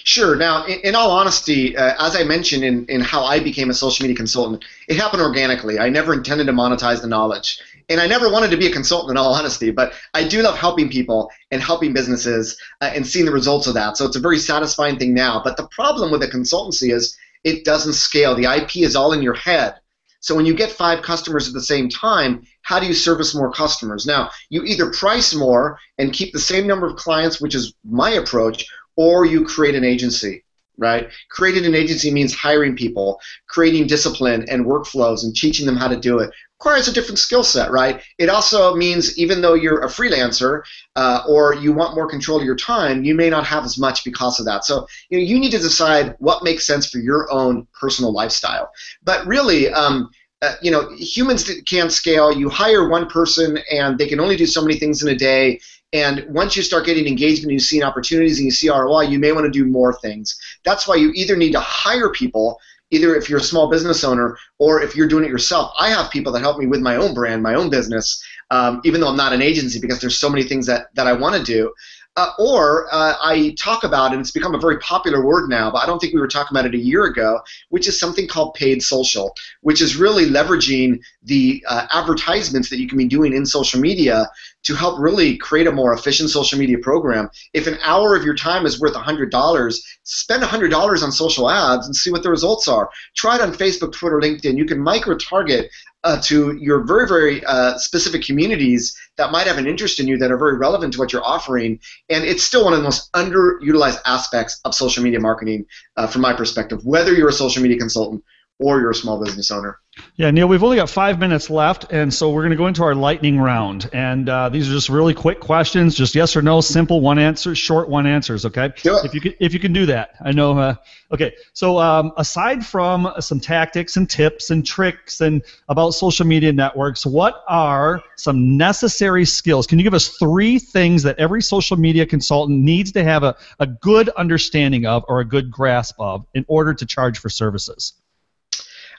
Sure. 0.08 0.36
Now, 0.36 0.64
in, 0.64 0.80
in 0.80 0.94
all 0.94 1.10
honesty, 1.10 1.76
uh, 1.76 1.94
as 2.02 2.16
I 2.16 2.24
mentioned 2.24 2.64
in, 2.64 2.86
in 2.86 3.02
how 3.02 3.24
I 3.24 3.40
became 3.40 3.68
a 3.68 3.74
social 3.74 4.04
media 4.04 4.16
consultant, 4.16 4.64
it 4.88 4.96
happened 4.96 5.20
organically. 5.20 5.78
I 5.78 5.90
never 5.90 6.14
intended 6.14 6.46
to 6.46 6.52
monetize 6.54 7.02
the 7.02 7.08
knowledge. 7.08 7.60
And 7.90 8.00
I 8.00 8.06
never 8.06 8.32
wanted 8.32 8.50
to 8.52 8.56
be 8.56 8.66
a 8.66 8.72
consultant 8.72 9.10
in 9.10 9.18
all 9.18 9.34
honesty, 9.34 9.70
but 9.70 9.92
I 10.14 10.26
do 10.26 10.40
love 10.40 10.56
helping 10.56 10.88
people 10.88 11.30
and 11.50 11.60
helping 11.60 11.92
businesses 11.92 12.58
uh, 12.80 12.90
and 12.94 13.06
seeing 13.06 13.26
the 13.26 13.32
results 13.32 13.66
of 13.66 13.74
that. 13.74 13.98
So 13.98 14.06
it's 14.06 14.16
a 14.16 14.20
very 14.20 14.38
satisfying 14.38 14.98
thing 14.98 15.12
now. 15.12 15.42
But 15.44 15.58
the 15.58 15.68
problem 15.68 16.10
with 16.10 16.22
a 16.22 16.26
consultancy 16.26 16.90
is 16.90 17.14
it 17.44 17.66
doesn't 17.66 17.92
scale. 17.92 18.34
The 18.34 18.50
IP 18.50 18.78
is 18.78 18.96
all 18.96 19.12
in 19.12 19.20
your 19.20 19.34
head. 19.34 19.74
So 20.20 20.34
when 20.34 20.46
you 20.46 20.54
get 20.54 20.70
five 20.72 21.02
customers 21.02 21.48
at 21.48 21.54
the 21.54 21.60
same 21.60 21.90
time, 21.90 22.46
how 22.62 22.80
do 22.80 22.86
you 22.86 22.94
service 22.94 23.34
more 23.34 23.52
customers? 23.52 24.06
Now, 24.06 24.30
you 24.48 24.62
either 24.64 24.90
price 24.90 25.34
more 25.34 25.78
and 25.98 26.14
keep 26.14 26.32
the 26.32 26.40
same 26.40 26.66
number 26.66 26.86
of 26.86 26.96
clients, 26.96 27.42
which 27.42 27.54
is 27.54 27.74
my 27.84 28.12
approach, 28.12 28.64
or 28.98 29.24
you 29.24 29.44
create 29.44 29.76
an 29.76 29.84
agency 29.84 30.44
right? 30.78 31.08
Creating 31.28 31.66
an 31.66 31.74
agency 31.74 32.10
means 32.10 32.34
hiring 32.34 32.76
people, 32.76 33.20
creating 33.48 33.86
discipline 33.86 34.46
and 34.48 34.64
workflows, 34.64 35.24
and 35.24 35.34
teaching 35.34 35.66
them 35.66 35.76
how 35.76 35.88
to 35.88 35.96
do 35.96 36.20
it. 36.20 36.30
Requires 36.60 36.88
a 36.88 36.92
different 36.92 37.18
skill 37.18 37.44
set, 37.44 37.70
right? 37.70 38.00
It 38.18 38.28
also 38.28 38.74
means 38.74 39.18
even 39.18 39.40
though 39.40 39.54
you're 39.54 39.82
a 39.82 39.88
freelancer 39.88 40.62
uh, 40.96 41.22
or 41.28 41.54
you 41.54 41.72
want 41.72 41.94
more 41.94 42.08
control 42.08 42.38
of 42.38 42.44
your 42.44 42.56
time, 42.56 43.04
you 43.04 43.14
may 43.14 43.28
not 43.28 43.44
have 43.44 43.64
as 43.64 43.78
much 43.78 44.04
because 44.04 44.40
of 44.40 44.46
that. 44.46 44.64
So 44.64 44.86
you 45.10 45.18
know 45.18 45.24
you 45.24 45.38
need 45.38 45.50
to 45.52 45.58
decide 45.58 46.16
what 46.18 46.44
makes 46.44 46.66
sense 46.66 46.88
for 46.88 46.98
your 46.98 47.30
own 47.30 47.66
personal 47.78 48.12
lifestyle. 48.12 48.70
But 49.02 49.26
really. 49.26 49.68
Um, 49.70 50.10
uh, 50.40 50.54
you 50.62 50.70
know, 50.70 50.88
humans 50.96 51.50
can't 51.66 51.90
scale. 51.90 52.30
You 52.30 52.48
hire 52.48 52.88
one 52.88 53.08
person 53.08 53.58
and 53.72 53.98
they 53.98 54.06
can 54.06 54.20
only 54.20 54.36
do 54.36 54.46
so 54.46 54.62
many 54.62 54.78
things 54.78 55.02
in 55.02 55.08
a 55.08 55.16
day. 55.16 55.58
And 55.92 56.26
once 56.28 56.56
you 56.56 56.62
start 56.62 56.84
getting 56.84 57.06
engagement, 57.06 57.44
and 57.44 57.52
you 57.52 57.60
see 57.60 57.82
opportunities 57.82 58.38
and 58.38 58.44
you 58.44 58.50
see 58.50 58.68
ROI, 58.68 59.02
you 59.02 59.18
may 59.18 59.32
want 59.32 59.46
to 59.46 59.50
do 59.50 59.64
more 59.64 59.94
things. 60.00 60.38
That's 60.64 60.86
why 60.86 60.96
you 60.96 61.12
either 61.14 61.36
need 61.36 61.52
to 61.52 61.60
hire 61.60 62.10
people, 62.10 62.60
either 62.90 63.14
if 63.14 63.30
you're 63.30 63.38
a 63.38 63.42
small 63.42 63.70
business 63.70 64.04
owner 64.04 64.36
or 64.58 64.82
if 64.82 64.94
you're 64.94 65.08
doing 65.08 65.24
it 65.24 65.30
yourself. 65.30 65.72
I 65.78 65.88
have 65.88 66.10
people 66.10 66.32
that 66.32 66.40
help 66.40 66.58
me 66.58 66.66
with 66.66 66.80
my 66.80 66.96
own 66.96 67.14
brand, 67.14 67.42
my 67.42 67.54
own 67.54 67.70
business, 67.70 68.22
um, 68.50 68.82
even 68.84 69.00
though 69.00 69.08
I'm 69.08 69.16
not 69.16 69.32
an 69.32 69.40
agency 69.40 69.80
because 69.80 70.00
there's 70.00 70.18
so 70.18 70.28
many 70.28 70.42
things 70.42 70.66
that, 70.66 70.94
that 70.94 71.06
I 71.06 71.14
want 71.14 71.36
to 71.36 71.42
do. 71.42 71.72
Uh, 72.18 72.32
or 72.40 72.92
uh, 72.92 73.14
I 73.22 73.54
talk 73.56 73.84
about, 73.84 74.10
and 74.10 74.20
it's 74.20 74.32
become 74.32 74.52
a 74.52 74.58
very 74.58 74.76
popular 74.80 75.24
word 75.24 75.48
now, 75.48 75.70
but 75.70 75.84
I 75.84 75.86
don't 75.86 76.00
think 76.00 76.14
we 76.14 76.18
were 76.18 76.26
talking 76.26 76.50
about 76.50 76.66
it 76.66 76.74
a 76.74 76.82
year 76.82 77.04
ago, 77.04 77.40
which 77.68 77.86
is 77.86 78.00
something 78.00 78.26
called 78.26 78.54
paid 78.54 78.82
social, 78.82 79.32
which 79.60 79.80
is 79.80 79.94
really 79.94 80.24
leveraging 80.24 80.98
the 81.22 81.64
uh, 81.68 81.86
advertisements 81.92 82.70
that 82.70 82.80
you 82.80 82.88
can 82.88 82.98
be 82.98 83.04
doing 83.04 83.32
in 83.32 83.46
social 83.46 83.78
media 83.80 84.28
to 84.64 84.74
help 84.74 84.98
really 84.98 85.36
create 85.36 85.68
a 85.68 85.70
more 85.70 85.92
efficient 85.92 86.28
social 86.28 86.58
media 86.58 86.78
program. 86.78 87.30
If 87.54 87.68
an 87.68 87.78
hour 87.84 88.16
of 88.16 88.24
your 88.24 88.34
time 88.34 88.66
is 88.66 88.80
worth 88.80 88.94
$100, 88.94 89.78
spend 90.02 90.42
$100 90.42 91.02
on 91.04 91.12
social 91.12 91.48
ads 91.48 91.86
and 91.86 91.94
see 91.94 92.10
what 92.10 92.24
the 92.24 92.30
results 92.30 92.66
are. 92.66 92.90
Try 93.14 93.36
it 93.36 93.42
on 93.42 93.52
Facebook, 93.52 93.92
Twitter, 93.92 94.18
LinkedIn. 94.20 94.58
You 94.58 94.66
can 94.66 94.80
micro 94.80 95.16
target 95.16 95.70
uh, 96.04 96.20
to 96.22 96.56
your 96.56 96.84
very, 96.84 97.06
very 97.06 97.44
uh, 97.44 97.76
specific 97.78 98.22
communities 98.22 98.96
that 99.16 99.32
might 99.32 99.46
have 99.46 99.58
an 99.58 99.66
interest 99.66 99.98
in 99.98 100.06
you 100.06 100.16
that 100.18 100.30
are 100.30 100.38
very 100.38 100.56
relevant 100.56 100.92
to 100.92 100.98
what 100.98 101.12
you're 101.12 101.24
offering. 101.24 101.80
And 102.08 102.24
it's 102.24 102.42
still 102.42 102.64
one 102.64 102.72
of 102.72 102.78
the 102.78 102.84
most 102.84 103.12
underutilized 103.12 104.00
aspects 104.06 104.60
of 104.64 104.74
social 104.74 105.02
media 105.02 105.20
marketing 105.20 105.66
uh, 105.96 106.06
from 106.06 106.22
my 106.22 106.32
perspective, 106.32 106.84
whether 106.84 107.12
you're 107.12 107.28
a 107.28 107.32
social 107.32 107.62
media 107.62 107.78
consultant 107.78 108.22
or 108.58 108.80
you're 108.80 108.90
a 108.90 108.94
small 108.94 109.22
business 109.22 109.50
owner. 109.50 109.78
Yeah, 110.16 110.30
Neil, 110.30 110.48
we've 110.48 110.64
only 110.64 110.76
got 110.76 110.90
five 110.90 111.18
minutes 111.18 111.48
left, 111.48 111.92
and 111.92 112.12
so 112.12 112.30
we're 112.30 112.42
going 112.42 112.50
to 112.50 112.56
go 112.56 112.66
into 112.66 112.82
our 112.82 112.94
lightning 112.94 113.38
round. 113.38 113.88
And 113.92 114.28
uh, 114.28 114.48
these 114.48 114.68
are 114.68 114.72
just 114.72 114.88
really 114.88 115.14
quick 115.14 115.38
questions, 115.38 115.94
just 115.94 116.14
yes 116.14 116.34
or 116.36 116.42
no, 116.42 116.60
simple 116.60 117.00
one 117.00 117.18
answer, 117.18 117.54
short 117.54 117.88
one 117.88 118.06
answers. 118.06 118.44
Okay. 118.44 118.66
It. 118.66 118.84
If 118.84 119.14
you 119.14 119.20
can, 119.20 119.34
if 119.38 119.54
you 119.54 119.60
can 119.60 119.72
do 119.72 119.86
that, 119.86 120.16
I 120.24 120.32
know. 120.32 120.58
Uh, 120.58 120.74
okay. 121.12 121.34
So 121.52 121.78
um, 121.78 122.12
aside 122.16 122.66
from 122.66 123.12
some 123.20 123.38
tactics 123.38 123.96
and 123.96 124.10
tips 124.10 124.50
and 124.50 124.66
tricks 124.66 125.20
and 125.20 125.42
about 125.68 125.90
social 125.90 126.26
media 126.26 126.52
networks, 126.52 127.06
what 127.06 127.44
are 127.48 128.02
some 128.16 128.56
necessary 128.56 129.24
skills? 129.24 129.66
Can 129.66 129.78
you 129.78 129.84
give 129.84 129.94
us 129.94 130.08
three 130.18 130.58
things 130.58 131.02
that 131.04 131.18
every 131.18 131.42
social 131.42 131.76
media 131.76 132.04
consultant 132.04 132.58
needs 132.58 132.90
to 132.92 133.04
have 133.04 133.22
a, 133.22 133.36
a 133.60 133.66
good 133.66 134.08
understanding 134.10 134.84
of 134.84 135.04
or 135.08 135.20
a 135.20 135.24
good 135.24 135.50
grasp 135.50 135.94
of 136.00 136.26
in 136.34 136.44
order 136.48 136.74
to 136.74 136.84
charge 136.84 137.18
for 137.18 137.28
services? 137.28 137.94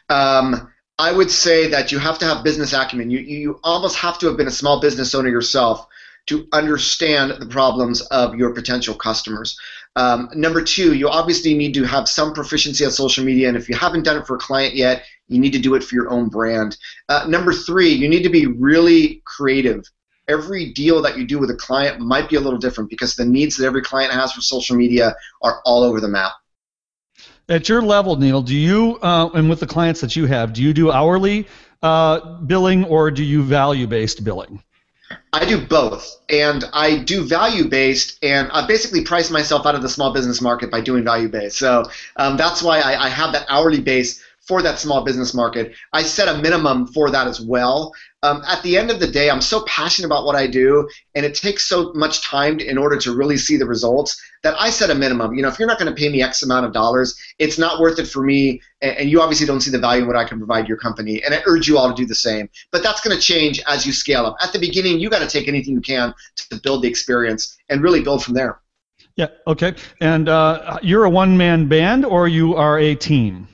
Um, 0.09 0.71
I 0.99 1.13
would 1.13 1.31
say 1.31 1.67
that 1.67 1.93
you 1.93 1.97
have 1.97 2.19
to 2.19 2.25
have 2.25 2.43
business 2.43 2.73
acumen. 2.73 3.09
You, 3.09 3.19
you 3.19 3.59
almost 3.63 3.95
have 3.95 4.19
to 4.19 4.27
have 4.27 4.35
been 4.35 4.49
a 4.49 4.51
small 4.51 4.81
business 4.81 5.15
owner 5.15 5.29
yourself 5.29 5.87
to 6.25 6.45
understand 6.51 7.31
the 7.39 7.45
problems 7.45 8.01
of 8.01 8.35
your 8.35 8.53
potential 8.53 8.93
customers. 8.93 9.57
Um, 9.95 10.29
number 10.35 10.61
two, 10.61 10.93
you 10.93 11.07
obviously 11.07 11.53
need 11.53 11.73
to 11.75 11.85
have 11.85 12.09
some 12.09 12.33
proficiency 12.33 12.83
on 12.83 12.91
social 12.91 13.23
media, 13.23 13.47
and 13.47 13.55
if 13.55 13.69
you 13.69 13.75
haven't 13.75 14.03
done 14.03 14.17
it 14.17 14.27
for 14.27 14.35
a 14.35 14.39
client 14.39 14.75
yet, 14.75 15.05
you 15.29 15.39
need 15.39 15.53
to 15.53 15.59
do 15.59 15.73
it 15.75 15.85
for 15.85 15.95
your 15.95 16.09
own 16.09 16.27
brand. 16.27 16.77
Uh, 17.07 17.25
number 17.29 17.53
three, 17.53 17.89
you 17.89 18.09
need 18.09 18.23
to 18.23 18.29
be 18.29 18.45
really 18.45 19.21
creative. 19.23 19.85
Every 20.27 20.73
deal 20.73 21.01
that 21.01 21.17
you 21.17 21.25
do 21.25 21.39
with 21.39 21.49
a 21.49 21.55
client 21.55 22.01
might 22.01 22.29
be 22.29 22.35
a 22.35 22.41
little 22.41 22.59
different 22.59 22.89
because 22.89 23.15
the 23.15 23.25
needs 23.25 23.55
that 23.55 23.65
every 23.65 23.81
client 23.81 24.11
has 24.11 24.33
for 24.33 24.41
social 24.41 24.75
media 24.75 25.15
are 25.41 25.61
all 25.63 25.81
over 25.81 26.01
the 26.01 26.09
map. 26.09 26.33
At 27.49 27.67
your 27.67 27.81
level, 27.81 28.15
Neil, 28.15 28.43
do 28.43 28.55
you 28.55 28.99
uh, 29.01 29.29
and 29.33 29.49
with 29.49 29.59
the 29.59 29.65
clients 29.65 30.01
that 30.01 30.15
you 30.15 30.27
have, 30.27 30.53
do 30.53 30.61
you 30.61 30.71
do 30.71 30.91
hourly 30.91 31.47
uh, 31.81 32.37
billing 32.41 32.85
or 32.85 33.09
do 33.09 33.23
you 33.23 33.41
value-based 33.41 34.23
billing? 34.23 34.61
I 35.33 35.45
do 35.45 35.59
both, 35.59 36.17
and 36.29 36.63
I 36.73 36.97
do 36.97 37.23
value 37.23 37.67
based, 37.67 38.23
and 38.23 38.51
I 38.51 38.67
basically 38.67 39.03
price 39.03 39.31
myself 39.31 39.65
out 39.65 39.73
of 39.73 39.81
the 39.81 39.89
small 39.89 40.13
business 40.13 40.41
market 40.41 40.69
by 40.69 40.81
doing 40.81 41.03
value 41.03 41.27
based. 41.27 41.57
So 41.57 41.85
um, 42.17 42.37
that's 42.37 42.61
why 42.61 42.81
I, 42.81 43.05
I, 43.05 43.09
have 43.09 43.33
that 43.33 43.45
hourly 43.49 43.79
base 43.79 44.23
for 44.49 44.63
that 44.63 44.79
small 44.79 45.03
business 45.03 45.35
market. 45.35 45.75
I 45.93 46.01
set 46.01 46.27
a 46.27 46.41
minimum 46.41 46.87
for 46.87 47.11
that 47.11 47.27
as 47.27 47.39
well. 47.39 47.93
Um, 48.23 48.41
at 48.47 48.63
the 48.63 48.77
end 48.77 48.89
of 48.89 48.99
the 48.99 49.05
day, 49.05 49.29
I'm 49.29 49.41
so 49.41 49.63
passionate 49.65 50.07
about 50.07 50.25
what 50.25 50.35
I 50.35 50.47
do, 50.47 50.89
and 51.13 51.23
it 51.23 51.35
takes 51.35 51.69
so 51.69 51.93
much 51.93 52.23
time 52.23 52.59
in 52.59 52.75
order 52.75 52.97
to 52.97 53.15
really 53.15 53.37
see 53.37 53.57
the 53.57 53.67
results 53.67 54.19
that 54.41 54.55
I 54.59 54.71
set 54.71 54.89
a 54.89 54.95
minimum. 54.95 55.35
You 55.35 55.43
know, 55.43 55.49
if 55.49 55.59
you're 55.59 55.67
not 55.67 55.77
going 55.77 55.93
to 55.93 55.95
pay 55.95 56.09
me 56.09 56.23
X 56.23 56.41
amount 56.41 56.65
of 56.65 56.73
dollars, 56.73 57.15
it's 57.37 57.59
not 57.59 57.79
worth 57.79 57.99
it 57.99 58.07
for 58.07 58.23
me, 58.23 58.59
and, 58.81 58.97
and 58.97 59.09
you 59.11 59.21
obviously 59.21 59.45
don't 59.45 59.61
see 59.61 59.69
the 59.69 59.77
value 59.77 60.01
in 60.01 60.07
what 60.07 60.17
I 60.17 60.25
can 60.25 60.39
provide 60.39 60.67
your 60.67 60.77
company. 60.77 61.23
And 61.23 61.31
I 61.35 61.43
urge 61.45 61.67
you 61.67 61.77
all 61.77 61.87
to 61.87 61.95
do 61.95 62.07
the 62.07 62.15
same. 62.15 62.49
But 62.71 62.81
that's 62.81 63.01
going 63.01 63.15
to 63.15 63.21
change 63.21 63.61
as 63.67 63.85
you 63.85 63.93
scale 63.93 64.25
up. 64.25 64.35
At 64.41 64.51
the 64.51 64.59
beginning, 64.59 64.99
you 64.99 65.11
got 65.11 65.19
to 65.19 65.29
take 65.29 65.47
anything 65.47 65.75
you 65.75 65.81
can 65.81 66.11
to 66.37 66.59
build 66.59 66.81
the 66.81 66.89
experience 66.89 67.55
and 67.69 67.83
really 67.83 68.01
build 68.01 68.23
from 68.23 68.33
there. 68.33 68.59
Yeah. 69.15 69.27
Okay. 69.45 69.75
And 70.01 70.27
uh, 70.27 70.79
you're 70.81 71.03
a 71.03 71.09
one-man 71.09 71.67
band, 71.67 72.03
or 72.03 72.27
you 72.27 72.55
are 72.55 72.79
a 72.79 72.95
team? 72.95 73.47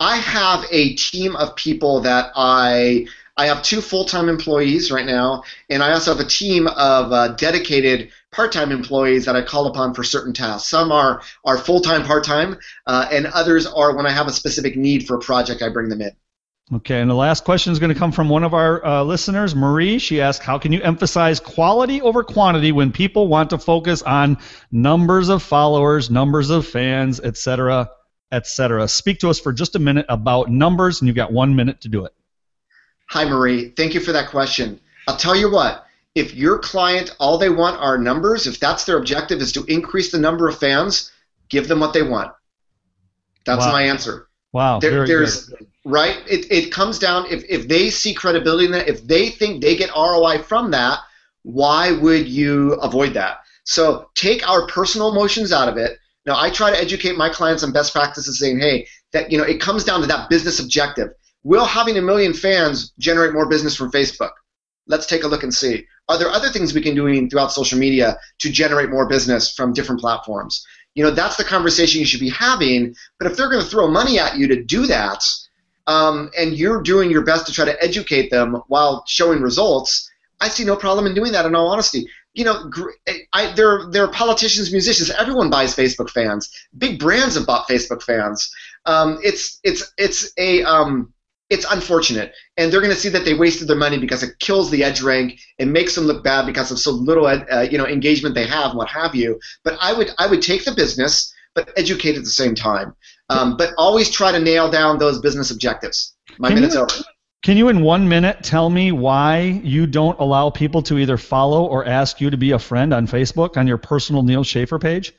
I 0.00 0.16
have 0.16 0.64
a 0.70 0.94
team 0.94 1.34
of 1.36 1.56
people 1.56 2.00
that 2.02 2.30
I 2.36 3.06
I 3.36 3.46
have 3.46 3.62
two 3.62 3.80
full-time 3.80 4.28
employees 4.28 4.90
right 4.90 5.06
now, 5.06 5.44
and 5.70 5.80
I 5.80 5.92
also 5.92 6.12
have 6.12 6.24
a 6.24 6.28
team 6.28 6.66
of 6.66 7.12
uh, 7.12 7.28
dedicated 7.28 8.10
part-time 8.32 8.72
employees 8.72 9.24
that 9.26 9.36
I 9.36 9.42
call 9.42 9.66
upon 9.66 9.94
for 9.94 10.02
certain 10.02 10.32
tasks. 10.32 10.68
Some 10.68 10.90
are 10.92 11.22
are 11.44 11.58
full-time, 11.58 12.04
part-time, 12.04 12.58
uh, 12.86 13.08
and 13.10 13.26
others 13.26 13.66
are 13.66 13.96
when 13.96 14.06
I 14.06 14.10
have 14.10 14.26
a 14.26 14.32
specific 14.32 14.76
need 14.76 15.06
for 15.06 15.16
a 15.16 15.20
project, 15.20 15.62
I 15.62 15.68
bring 15.68 15.88
them 15.88 16.02
in. 16.02 16.12
Okay, 16.74 17.00
and 17.00 17.10
the 17.10 17.14
last 17.14 17.44
question 17.44 17.72
is 17.72 17.78
going 17.78 17.92
to 17.92 17.98
come 17.98 18.12
from 18.12 18.28
one 18.28 18.44
of 18.44 18.54
our 18.54 18.84
uh, 18.84 19.02
listeners, 19.02 19.54
Marie. 19.54 19.98
She 19.98 20.20
asked, 20.20 20.42
"How 20.42 20.58
can 20.58 20.72
you 20.72 20.82
emphasize 20.82 21.40
quality 21.40 22.02
over 22.02 22.22
quantity 22.22 22.72
when 22.72 22.92
people 22.92 23.26
want 23.26 23.50
to 23.50 23.58
focus 23.58 24.02
on 24.02 24.38
numbers 24.70 25.28
of 25.28 25.42
followers, 25.42 26.10
numbers 26.10 26.50
of 26.50 26.66
fans, 26.66 27.20
etc.?" 27.20 27.88
Etc. 28.32 28.86
Speak 28.88 29.18
to 29.20 29.28
us 29.28 29.40
for 29.40 29.52
just 29.52 29.76
a 29.76 29.78
minute 29.78 30.06
about 30.08 30.50
numbers, 30.50 31.00
and 31.00 31.06
you've 31.08 31.16
got 31.16 31.32
one 31.32 31.54
minute 31.54 31.80
to 31.82 31.88
do 31.88 32.04
it. 32.04 32.14
Hi, 33.10 33.24
Marie. 33.24 33.70
Thank 33.70 33.94
you 33.94 34.00
for 34.00 34.12
that 34.12 34.30
question. 34.30 34.80
I'll 35.06 35.16
tell 35.16 35.34
you 35.34 35.50
what, 35.50 35.86
if 36.14 36.34
your 36.34 36.58
client, 36.58 37.16
all 37.18 37.38
they 37.38 37.48
want 37.48 37.80
are 37.80 37.96
numbers, 37.96 38.46
if 38.46 38.60
that's 38.60 38.84
their 38.84 38.98
objective 38.98 39.40
is 39.40 39.52
to 39.52 39.64
increase 39.64 40.12
the 40.12 40.18
number 40.18 40.48
of 40.48 40.58
fans, 40.58 41.10
give 41.48 41.68
them 41.68 41.80
what 41.80 41.92
they 41.92 42.02
want. 42.02 42.32
That's 43.46 43.64
wow. 43.64 43.72
my 43.72 43.82
answer. 43.84 44.28
Wow. 44.52 44.80
There, 44.80 45.06
there's, 45.06 45.46
good. 45.48 45.66
right? 45.84 46.18
It, 46.28 46.50
it 46.50 46.72
comes 46.72 46.98
down, 46.98 47.26
if, 47.30 47.44
if 47.48 47.68
they 47.68 47.88
see 47.88 48.12
credibility 48.12 48.66
in 48.66 48.72
that, 48.72 48.88
if 48.88 49.06
they 49.06 49.30
think 49.30 49.62
they 49.62 49.76
get 49.76 49.90
ROI 49.96 50.42
from 50.42 50.70
that, 50.72 51.00
why 51.42 51.92
would 51.92 52.28
you 52.28 52.74
avoid 52.74 53.14
that? 53.14 53.40
So 53.64 54.10
take 54.14 54.46
our 54.48 54.66
personal 54.66 55.12
emotions 55.12 55.52
out 55.52 55.68
of 55.68 55.76
it 55.76 55.98
now, 56.28 56.38
I 56.38 56.50
try 56.50 56.70
to 56.70 56.78
educate 56.78 57.16
my 57.16 57.30
clients 57.30 57.62
on 57.62 57.72
best 57.72 57.94
practices, 57.94 58.38
saying, 58.38 58.60
"Hey, 58.60 58.86
that 59.12 59.32
you 59.32 59.38
know, 59.38 59.44
it 59.44 59.62
comes 59.62 59.82
down 59.82 60.02
to 60.02 60.06
that 60.08 60.28
business 60.28 60.60
objective. 60.60 61.08
Will 61.42 61.64
having 61.64 61.96
a 61.96 62.02
million 62.02 62.34
fans 62.34 62.92
generate 62.98 63.32
more 63.32 63.48
business 63.48 63.74
from 63.74 63.90
Facebook? 63.90 64.32
Let's 64.86 65.06
take 65.06 65.24
a 65.24 65.28
look 65.28 65.42
and 65.42 65.54
see. 65.54 65.86
Are 66.06 66.18
there 66.18 66.28
other 66.28 66.50
things 66.50 66.74
we 66.74 66.82
can 66.82 66.94
do 66.94 67.28
throughout 67.28 67.50
social 67.50 67.78
media 67.78 68.18
to 68.40 68.50
generate 68.50 68.90
more 68.90 69.08
business 69.08 69.50
from 69.50 69.72
different 69.72 70.02
platforms? 70.02 70.62
You 70.94 71.02
know, 71.02 71.10
that's 71.10 71.36
the 71.36 71.44
conversation 71.44 72.00
you 72.00 72.06
should 72.06 72.20
be 72.20 72.28
having. 72.28 72.94
But 73.18 73.30
if 73.30 73.36
they're 73.38 73.48
going 73.48 73.64
to 73.64 73.70
throw 73.70 73.88
money 73.88 74.18
at 74.18 74.36
you 74.36 74.48
to 74.48 74.62
do 74.62 74.86
that, 74.86 75.24
um, 75.86 76.30
and 76.38 76.58
you're 76.58 76.82
doing 76.82 77.10
your 77.10 77.24
best 77.24 77.46
to 77.46 77.52
try 77.52 77.64
to 77.64 77.82
educate 77.82 78.30
them 78.30 78.62
while 78.68 79.02
showing 79.06 79.40
results, 79.40 80.10
I 80.42 80.48
see 80.48 80.64
no 80.64 80.76
problem 80.76 81.06
in 81.06 81.14
doing 81.14 81.32
that. 81.32 81.46
In 81.46 81.54
all 81.54 81.68
honesty, 81.68 82.06
you 82.34 82.44
know, 82.44 82.70
I, 83.32 83.52
there, 83.52 83.88
there 83.90 84.04
are 84.04 84.12
politicians, 84.12 84.70
musicians. 84.70 85.10
Everyone 85.10 85.50
buys 85.50 85.74
Facebook 85.74 86.10
fans. 86.10 86.50
Big 86.76 86.98
brands 86.98 87.34
have 87.34 87.46
bought 87.46 87.68
Facebook 87.68 88.02
fans. 88.02 88.50
Um, 88.86 89.18
it's, 89.22 89.58
it's, 89.64 89.92
it's 89.98 90.32
a, 90.38 90.62
um, 90.62 91.12
it's 91.50 91.64
unfortunate, 91.70 92.34
and 92.58 92.70
they're 92.70 92.82
going 92.82 92.92
to 92.92 93.00
see 93.00 93.08
that 93.08 93.24
they 93.24 93.32
wasted 93.32 93.68
their 93.68 93.76
money 93.76 93.98
because 93.98 94.22
it 94.22 94.38
kills 94.38 94.70
the 94.70 94.84
edge 94.84 95.00
rank. 95.00 95.40
It 95.56 95.66
makes 95.66 95.94
them 95.94 96.04
look 96.04 96.22
bad 96.22 96.44
because 96.44 96.70
of 96.70 96.78
so 96.78 96.90
little, 96.90 97.26
uh, 97.26 97.66
you 97.70 97.78
know, 97.78 97.86
engagement 97.86 98.34
they 98.34 98.46
have, 98.46 98.74
what 98.74 98.88
have 98.88 99.14
you. 99.14 99.40
But 99.64 99.78
I 99.80 99.94
would, 99.94 100.10
I 100.18 100.26
would 100.26 100.42
take 100.42 100.66
the 100.66 100.72
business, 100.72 101.32
but 101.54 101.72
educate 101.76 102.16
at 102.16 102.24
the 102.24 102.30
same 102.30 102.54
time. 102.54 102.94
Um, 103.30 103.56
but 103.56 103.72
always 103.78 104.10
try 104.10 104.30
to 104.30 104.38
nail 104.38 104.70
down 104.70 104.98
those 104.98 105.20
business 105.20 105.50
objectives. 105.50 106.14
My 106.38 106.52
minute's 106.52 106.76
over. 106.76 106.92
Can 107.42 107.56
you, 107.56 107.68
in 107.68 107.82
one 107.82 108.08
minute, 108.08 108.42
tell 108.42 108.68
me 108.68 108.90
why 108.90 109.60
you 109.62 109.86
don't 109.86 110.18
allow 110.18 110.50
people 110.50 110.82
to 110.82 110.98
either 110.98 111.16
follow 111.16 111.64
or 111.64 111.84
ask 111.84 112.20
you 112.20 112.30
to 112.30 112.36
be 112.36 112.50
a 112.50 112.58
friend 112.58 112.92
on 112.92 113.06
Facebook 113.06 113.56
on 113.56 113.66
your 113.66 113.78
personal 113.78 114.22
Neil 114.22 114.42
Schaefer 114.42 114.78
page? 114.78 115.14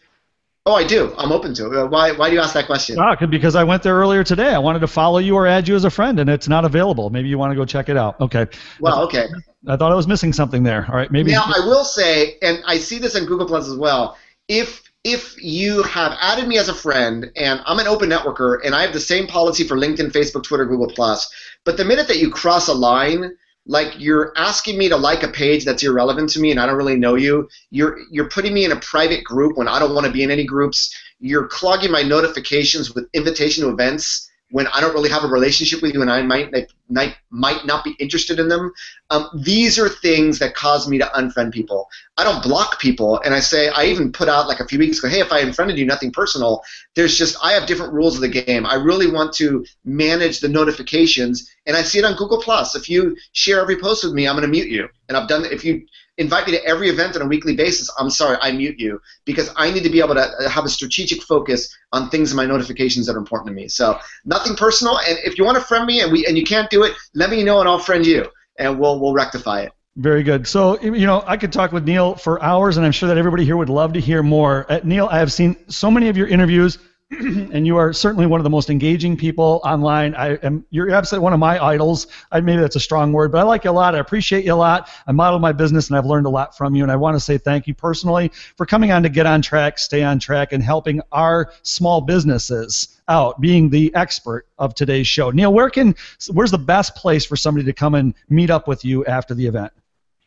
Oh, 0.66 0.76
I 0.76 0.86
do. 0.86 1.14
I'm 1.18 1.32
open 1.32 1.54
to 1.56 1.72
it. 1.72 1.76
Uh, 1.76 1.88
why, 1.88 2.12
why 2.12 2.30
do 2.30 2.36
you 2.36 2.42
ask 2.42 2.54
that 2.54 2.66
question? 2.66 2.98
Ah, 3.00 3.16
because 3.16 3.56
I 3.56 3.64
went 3.64 3.82
there 3.82 3.96
earlier 3.96 4.24
today. 4.24 4.50
I 4.50 4.60
wanted 4.60 4.80
to 4.80 4.88
follow 4.88 5.18
you 5.20 5.36
or 5.36 5.48
add 5.48 5.68
you 5.68 5.76
as 5.76 5.86
a 5.86 5.90
friend, 5.90 6.20
and 6.20 6.30
it's 6.30 6.50
not 6.50 6.66
available. 6.66 7.10
Maybe 7.10 7.30
you 7.30 7.38
want 7.38 7.52
to 7.52 7.56
go 7.56 7.64
check 7.66 7.88
it 7.88 7.96
out. 7.96 8.20
Okay. 8.20 8.46
Well, 8.82 9.02
okay. 9.04 9.28
I 9.68 9.78
thought 9.78 9.92
I 9.92 9.96
was 9.96 10.08
missing 10.08 10.34
something 10.34 10.62
there. 10.64 10.86
All 10.90 10.96
right, 10.96 11.10
maybe. 11.12 11.32
Now, 11.32 11.46
I 11.46 11.66
will 11.66 11.86
say, 11.86 12.38
and 12.42 12.60
I 12.68 12.78
see 12.78 13.00
this 13.00 13.16
on 13.16 13.26
Google 13.26 13.48
Plus 13.48 13.68
as 13.68 13.78
well. 13.78 14.18
If 14.48 14.84
if 15.04 15.42
you 15.42 15.82
have 15.84 16.18
added 16.20 16.48
me 16.48 16.58
as 16.58 16.68
a 16.68 16.74
friend, 16.74 17.32
and 17.36 17.62
I'm 17.66 17.80
an 17.80 17.88
open 17.88 18.10
networker, 18.10 18.60
and 18.64 18.76
I 18.76 18.82
have 18.82 18.92
the 18.92 19.00
same 19.00 19.28
policy 19.28 19.64
for 19.64 19.78
LinkedIn, 19.78 20.12
Facebook, 20.12 20.44
Twitter, 20.44 20.66
Google 20.66 20.92
Plus, 20.94 21.32
but 21.66 21.78
the 21.78 21.86
minute 21.86 22.08
that 22.08 22.20
you 22.20 22.30
cross 22.30 22.68
a 22.68 22.74
line, 22.74 23.36
like 23.66 23.94
you're 24.00 24.34
asking 24.36 24.78
me 24.78 24.90
to 24.90 24.98
like 24.98 25.24
a 25.24 25.28
page 25.28 25.66
that's 25.66 25.84
irrelevant 25.84 26.30
to 26.32 26.40
me 26.40 26.52
and 26.52 26.60
I 26.60 26.66
don't 26.66 26.78
really 26.78 26.98
know 26.98 27.16
you, 27.16 27.48
you're 27.70 28.00
you're 28.12 28.30
putting 28.30 28.54
me 28.54 28.66
in 28.66 28.72
a 28.72 28.80
private 28.80 29.24
group 29.24 29.58
when 29.58 29.68
I 29.68 29.80
don't 29.80 29.94
want 29.94 30.06
to 30.06 30.12
be 30.12 30.24
in 30.24 30.32
any 30.32 30.46
groups. 30.46 30.96
You're 31.20 31.48
clogging 31.48 31.92
my 31.92 32.02
notifications 32.02 32.96
with 32.96 33.10
invitation 33.14 33.64
to 33.64 33.70
events 33.70 34.29
when 34.52 34.68
I 34.68 34.82
don't 34.82 34.94
really 34.94 35.10
have 35.10 35.24
a 35.24 35.28
relationship 35.28 35.82
with 35.82 35.94
you 35.94 36.02
and 36.02 36.12
I 36.12 36.22
might 36.22 36.52
might, 36.90 37.16
might 37.30 37.66
not 37.66 37.84
be 37.84 37.96
interested 38.00 38.40
in 38.40 38.48
them. 38.48 38.72
Um, 39.12 39.30
these 39.44 39.78
are 39.78 39.88
things 39.88 40.40
that 40.40 40.56
cause 40.56 40.88
me 40.88 40.98
to 40.98 41.06
unfriend 41.06 41.54
people. 41.54 41.88
I 42.18 42.24
don't 42.24 42.42
block 42.42 42.80
people, 42.80 43.20
and 43.24 43.34
I 43.34 43.40
say 43.40 43.70
I 43.70 43.86
even 43.86 44.12
put 44.12 44.28
out 44.28 44.48
like 44.48 44.60
a 44.60 44.66
few 44.66 44.80
weeks 44.80 45.00
ago, 45.00 45.08
hey, 45.08 45.20
if 45.20 45.32
I 45.32 45.40
unfriended 45.40 45.78
you, 45.78 45.86
nothing 45.86 46.12
personal. 46.12 46.64
There's 46.96 47.18
just 47.18 47.38
I 47.44 47.52
have 47.54 47.68
different 47.68 47.94
rules 47.94 48.16
of 48.16 48.22
the 48.22 48.28
game. 48.28 48.66
I 48.66 48.76
really 48.76 49.10
want 49.10 49.34
to 49.34 49.66
manage 49.86 50.40
the 50.40 50.50
notifications, 50.50 51.50
and 51.66 51.78
I 51.78 51.84
see 51.84 52.00
it 52.00 52.06
on 52.06 52.16
Google 52.16 52.42
Plus. 52.42 52.76
If 52.76 52.90
you 52.90 53.16
share 53.34 53.62
every 53.62 53.78
post 53.78 54.04
with 54.04 54.14
me, 54.14 54.28
I'm 54.28 54.36
going 54.36 54.44
to 54.44 54.52
mute 54.52 54.70
you. 54.70 54.90
And 55.08 55.18
I've 55.18 55.28
done 55.28 55.46
if 55.46 55.64
you 55.64 55.86
invite 56.20 56.46
me 56.46 56.52
to 56.52 56.64
every 56.66 56.90
event 56.90 57.16
on 57.16 57.22
a 57.24 57.26
weekly 57.26 57.56
basis, 57.56 57.90
I'm 57.98 58.10
sorry, 58.10 58.38
I 58.42 58.52
mute 58.52 58.78
you 58.78 59.02
because 59.26 59.50
I 59.56 59.72
need 59.72 59.84
to 59.84 59.90
be 59.90 60.00
able 60.00 60.16
to 60.16 60.22
uh, 60.22 60.50
have 60.50 60.66
a 60.66 60.70
strategic 60.70 61.24
focus 61.24 61.76
on 61.94 62.10
things 62.10 62.32
in 62.32 62.38
my 62.38 62.46
notifications 62.46 63.08
that 63.08 63.16
are 63.16 63.20
important 63.20 63.48
to 63.48 63.54
me. 63.54 63.68
So 63.68 63.98
nothing 64.26 64.56
personal. 64.56 65.00
And 65.00 65.18
if 65.24 65.38
you 65.38 65.46
want 65.46 65.58
to 65.58 65.64
friend 65.64 65.86
me 65.86 66.02
and 66.02 66.12
we 66.12 66.26
and 66.28 66.38
you 66.38 66.44
can't 66.44 66.70
do 66.70 66.84
it, 66.84 66.94
let 67.16 67.32
me 67.32 67.44
know 67.44 67.60
and 67.62 67.68
I'll 67.68 67.80
friend 67.80 68.06
you 68.06 68.28
and 68.60 68.78
we'll 68.78 69.00
we'll 69.00 69.14
rectify 69.14 69.62
it. 69.62 69.72
Very 69.96 70.24
good. 70.24 70.48
So, 70.48 70.80
you 70.80 71.06
know, 71.06 71.24
I 71.26 71.36
could 71.36 71.52
talk 71.52 71.72
with 71.74 71.84
Neil 71.84 72.16
for 72.16 72.42
hours, 72.42 72.78
and 72.78 72.86
I'm 72.86 72.92
sure 72.94 73.10
that 73.10 73.18
everybody 73.18 73.44
here 73.44 73.58
would 73.58 73.70
love 73.70 73.94
to 73.94 74.00
hear 74.00 74.24
more. 74.24 74.66
Uh, 74.70 74.80
Neil, 74.84 75.08
I 75.12 75.18
have 75.18 75.34
seen 75.34 75.58
so 75.68 75.92
many 75.92 76.08
of 76.08 76.16
your 76.16 76.28
interviews. 76.28 76.78
and 77.20 77.66
you 77.66 77.76
are 77.76 77.92
certainly 77.92 78.28
one 78.28 78.40
of 78.40 78.44
the 78.44 78.52
most 78.52 78.70
engaging 78.70 79.18
people 79.18 79.62
online. 79.64 80.14
I 80.14 80.36
am 80.44 80.64
you're 80.70 80.92
absolutely 80.92 81.24
one 81.24 81.34
of 81.34 81.40
my 81.40 81.64
idols. 81.64 82.06
I, 82.32 82.40
maybe 82.40 82.62
that's 82.62 82.76
a 82.76 82.80
strong 82.80 83.14
word, 83.14 83.32
but 83.32 83.40
I 83.40 83.44
like 83.44 83.64
you 83.64 83.72
a 83.72 83.74
lot. 83.74 83.96
I 83.96 83.98
appreciate 83.98 84.46
you 84.46 84.54
a 84.54 84.56
lot. 84.56 84.90
I 85.08 85.12
model 85.12 85.40
my 85.40 85.52
business, 85.52 85.88
and 85.88 85.98
I've 85.98 86.06
learned 86.06 86.28
a 86.28 86.30
lot 86.30 86.56
from 86.56 86.76
you. 86.76 86.84
And 86.84 86.92
I 86.92 86.96
want 86.96 87.16
to 87.16 87.20
say 87.20 87.40
thank 87.40 87.66
you 87.66 87.74
personally 87.74 88.32
for 88.58 88.68
coming 88.68 88.92
on 88.92 89.02
to 89.02 89.10
get 89.10 89.26
on 89.26 89.42
track, 89.42 89.80
stay 89.80 90.04
on 90.04 90.20
track, 90.20 90.54
and 90.54 90.62
helping 90.62 91.02
our 91.12 91.52
small 91.64 92.00
businesses 92.00 93.00
out, 93.08 93.42
being 93.42 93.72
the 93.72 93.92
expert 93.96 94.46
of 94.60 94.76
today's 94.76 95.08
show. 95.08 95.32
Neil, 95.32 95.52
where 95.52 95.72
can 95.72 95.96
where's 96.32 96.52
the 96.52 96.60
best 96.60 96.96
place 96.96 97.26
for 97.26 97.36
somebody 97.36 97.66
to 97.66 97.74
come 97.74 97.96
and 97.96 98.14
meet 98.30 98.52
up 98.52 98.68
with 98.68 98.86
you 98.86 99.04
after 99.06 99.34
the 99.34 99.48
event? 99.48 99.74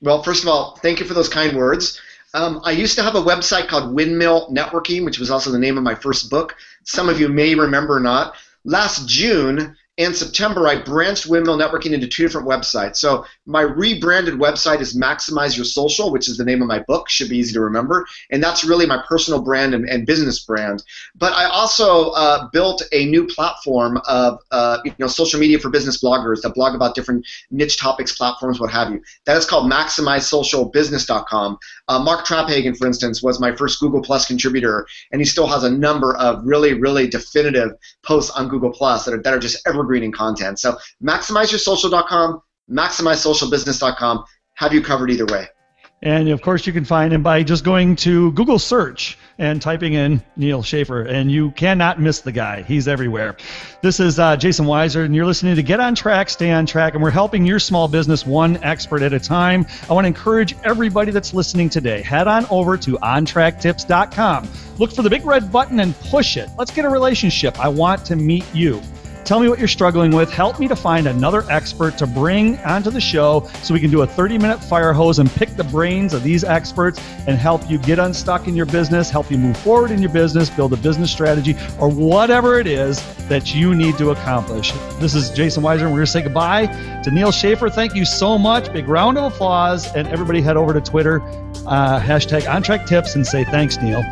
Well, 0.00 0.24
first 0.24 0.42
of 0.42 0.48
all, 0.48 0.76
thank 0.82 0.98
you 0.98 1.06
for 1.06 1.14
those 1.14 1.28
kind 1.28 1.56
words. 1.56 2.00
Um, 2.34 2.60
I 2.64 2.72
used 2.72 2.96
to 2.96 3.02
have 3.02 3.14
a 3.14 3.22
website 3.22 3.68
called 3.68 3.94
Windmill 3.94 4.48
Networking, 4.48 5.04
which 5.04 5.18
was 5.18 5.30
also 5.30 5.50
the 5.50 5.58
name 5.58 5.76
of 5.76 5.84
my 5.84 5.94
first 5.94 6.30
book. 6.30 6.56
Some 6.84 7.08
of 7.08 7.20
you 7.20 7.28
may 7.28 7.54
remember 7.54 8.00
not. 8.00 8.36
Last 8.64 9.06
June, 9.06 9.76
and 10.04 10.16
September, 10.16 10.66
I 10.66 10.76
branched 10.80 11.26
Windmill 11.26 11.58
Networking 11.58 11.92
into 11.92 12.08
two 12.08 12.24
different 12.24 12.46
websites. 12.46 12.96
So 12.96 13.24
my 13.46 13.62
rebranded 13.62 14.34
website 14.34 14.80
is 14.80 14.96
Maximize 14.96 15.56
Your 15.56 15.64
Social, 15.64 16.10
which 16.10 16.28
is 16.28 16.36
the 16.36 16.44
name 16.44 16.60
of 16.62 16.68
my 16.68 16.80
book, 16.80 17.08
should 17.08 17.28
be 17.28 17.38
easy 17.38 17.52
to 17.52 17.60
remember, 17.60 18.06
and 18.30 18.42
that's 18.42 18.64
really 18.64 18.86
my 18.86 19.02
personal 19.08 19.42
brand 19.42 19.74
and, 19.74 19.88
and 19.88 20.06
business 20.06 20.44
brand. 20.44 20.82
But 21.14 21.32
I 21.34 21.44
also 21.44 22.10
uh, 22.10 22.48
built 22.52 22.82
a 22.92 23.06
new 23.06 23.26
platform 23.26 24.00
of 24.08 24.40
uh, 24.50 24.78
you 24.84 24.92
know 24.98 25.06
social 25.06 25.38
media 25.38 25.58
for 25.58 25.70
business 25.70 26.02
bloggers 26.02 26.42
that 26.42 26.54
blog 26.54 26.74
about 26.74 26.94
different 26.94 27.26
niche 27.50 27.78
topics, 27.78 28.16
platforms, 28.16 28.60
what 28.60 28.70
have 28.70 28.90
you. 28.90 29.00
That 29.26 29.36
is 29.36 29.46
called 29.46 29.70
MaximizeSocialBusiness.com. 29.70 31.58
Uh, 31.88 31.98
Mark 31.98 32.26
Traphagen, 32.26 32.76
for 32.76 32.86
instance, 32.86 33.22
was 33.22 33.40
my 33.40 33.54
first 33.54 33.80
Google 33.80 34.02
Plus 34.02 34.26
contributor, 34.26 34.86
and 35.12 35.20
he 35.20 35.24
still 35.24 35.46
has 35.46 35.64
a 35.64 35.70
number 35.70 36.16
of 36.16 36.44
really, 36.44 36.74
really 36.74 37.08
definitive 37.08 37.72
posts 38.02 38.30
on 38.30 38.48
Google 38.48 38.70
Plus 38.72 39.04
that 39.04 39.14
are, 39.14 39.22
that 39.22 39.34
are 39.34 39.38
just 39.38 39.66
evergreen 39.66 39.91
evergreening 39.92 40.12
content. 40.12 40.58
So 40.58 40.76
maximizeyoursocial.com, 41.02 42.40
maximizesocialbusiness.com 42.70 44.24
have 44.54 44.72
you 44.72 44.82
covered 44.82 45.10
either 45.10 45.26
way. 45.26 45.48
And 46.04 46.28
of 46.30 46.42
course, 46.42 46.66
you 46.66 46.72
can 46.72 46.84
find 46.84 47.12
him 47.12 47.22
by 47.22 47.44
just 47.44 47.62
going 47.62 47.94
to 47.96 48.32
Google 48.32 48.58
search 48.58 49.16
and 49.38 49.62
typing 49.62 49.92
in 49.92 50.20
Neil 50.36 50.60
Schaefer, 50.60 51.02
and 51.02 51.30
you 51.30 51.52
cannot 51.52 52.00
miss 52.00 52.20
the 52.20 52.32
guy. 52.32 52.62
He's 52.62 52.88
everywhere. 52.88 53.36
This 53.82 54.00
is 54.00 54.18
uh, 54.18 54.36
Jason 54.36 54.66
Weiser, 54.66 55.04
and 55.04 55.14
you're 55.14 55.26
listening 55.26 55.54
to 55.54 55.62
Get 55.62 55.78
on 55.78 55.94
Track, 55.94 56.28
Stay 56.28 56.50
on 56.50 56.66
Track, 56.66 56.94
and 56.94 57.02
we're 57.02 57.10
helping 57.10 57.46
your 57.46 57.60
small 57.60 57.86
business 57.86 58.26
one 58.26 58.56
expert 58.64 59.00
at 59.02 59.12
a 59.12 59.20
time. 59.20 59.64
I 59.88 59.92
want 59.92 60.04
to 60.04 60.08
encourage 60.08 60.56
everybody 60.64 61.12
that's 61.12 61.32
listening 61.34 61.70
today 61.70 62.02
head 62.02 62.26
on 62.26 62.46
over 62.50 62.76
to 62.78 62.98
OnTrackTips.com. 62.98 64.48
Look 64.78 64.92
for 64.92 65.02
the 65.02 65.10
big 65.10 65.24
red 65.24 65.52
button 65.52 65.78
and 65.78 65.94
push 66.00 66.36
it. 66.36 66.48
Let's 66.58 66.72
get 66.72 66.84
a 66.84 66.88
relationship. 66.88 67.60
I 67.60 67.68
want 67.68 68.04
to 68.06 68.16
meet 68.16 68.44
you. 68.52 68.82
Tell 69.24 69.38
me 69.38 69.48
what 69.48 69.58
you're 69.58 69.68
struggling 69.68 70.10
with. 70.10 70.30
Help 70.30 70.58
me 70.58 70.66
to 70.68 70.74
find 70.74 71.06
another 71.06 71.44
expert 71.48 71.96
to 71.98 72.06
bring 72.06 72.58
onto 72.58 72.90
the 72.90 73.00
show 73.00 73.48
so 73.62 73.72
we 73.72 73.80
can 73.80 73.90
do 73.90 74.02
a 74.02 74.06
30 74.06 74.38
minute 74.38 74.62
fire 74.62 74.92
hose 74.92 75.18
and 75.18 75.30
pick 75.30 75.50
the 75.56 75.64
brains 75.64 76.12
of 76.12 76.22
these 76.22 76.42
experts 76.42 77.00
and 77.26 77.38
help 77.38 77.68
you 77.70 77.78
get 77.78 77.98
unstuck 77.98 78.48
in 78.48 78.56
your 78.56 78.66
business, 78.66 79.10
help 79.10 79.30
you 79.30 79.38
move 79.38 79.56
forward 79.56 79.90
in 79.90 80.00
your 80.00 80.12
business, 80.12 80.50
build 80.50 80.72
a 80.72 80.76
business 80.76 81.10
strategy, 81.10 81.56
or 81.78 81.88
whatever 81.88 82.58
it 82.58 82.66
is 82.66 83.00
that 83.28 83.54
you 83.54 83.74
need 83.74 83.96
to 83.98 84.10
accomplish. 84.10 84.72
This 84.98 85.14
is 85.14 85.30
Jason 85.30 85.62
Weiser, 85.62 85.82
and 85.82 85.90
we're 85.90 85.98
going 85.98 86.06
to 86.06 86.12
say 86.12 86.22
goodbye 86.22 86.66
to 87.04 87.10
Neil 87.10 87.30
Schaefer. 87.30 87.70
Thank 87.70 87.94
you 87.94 88.04
so 88.04 88.36
much. 88.36 88.72
Big 88.72 88.88
round 88.88 89.18
of 89.18 89.32
applause. 89.32 89.92
And 89.94 90.08
everybody 90.08 90.42
head 90.42 90.56
over 90.56 90.72
to 90.72 90.80
Twitter, 90.80 91.22
uh, 91.66 92.00
hashtag 92.00 92.42
OnTrackTips, 92.42 93.14
and 93.14 93.26
say 93.26 93.44
thanks, 93.44 93.78
Neil. 93.78 94.02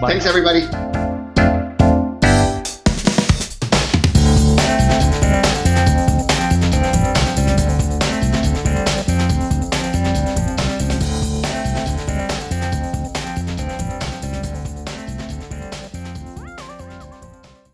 Bye. 0.00 0.10
Thanks, 0.10 0.26
everybody. 0.26 1.13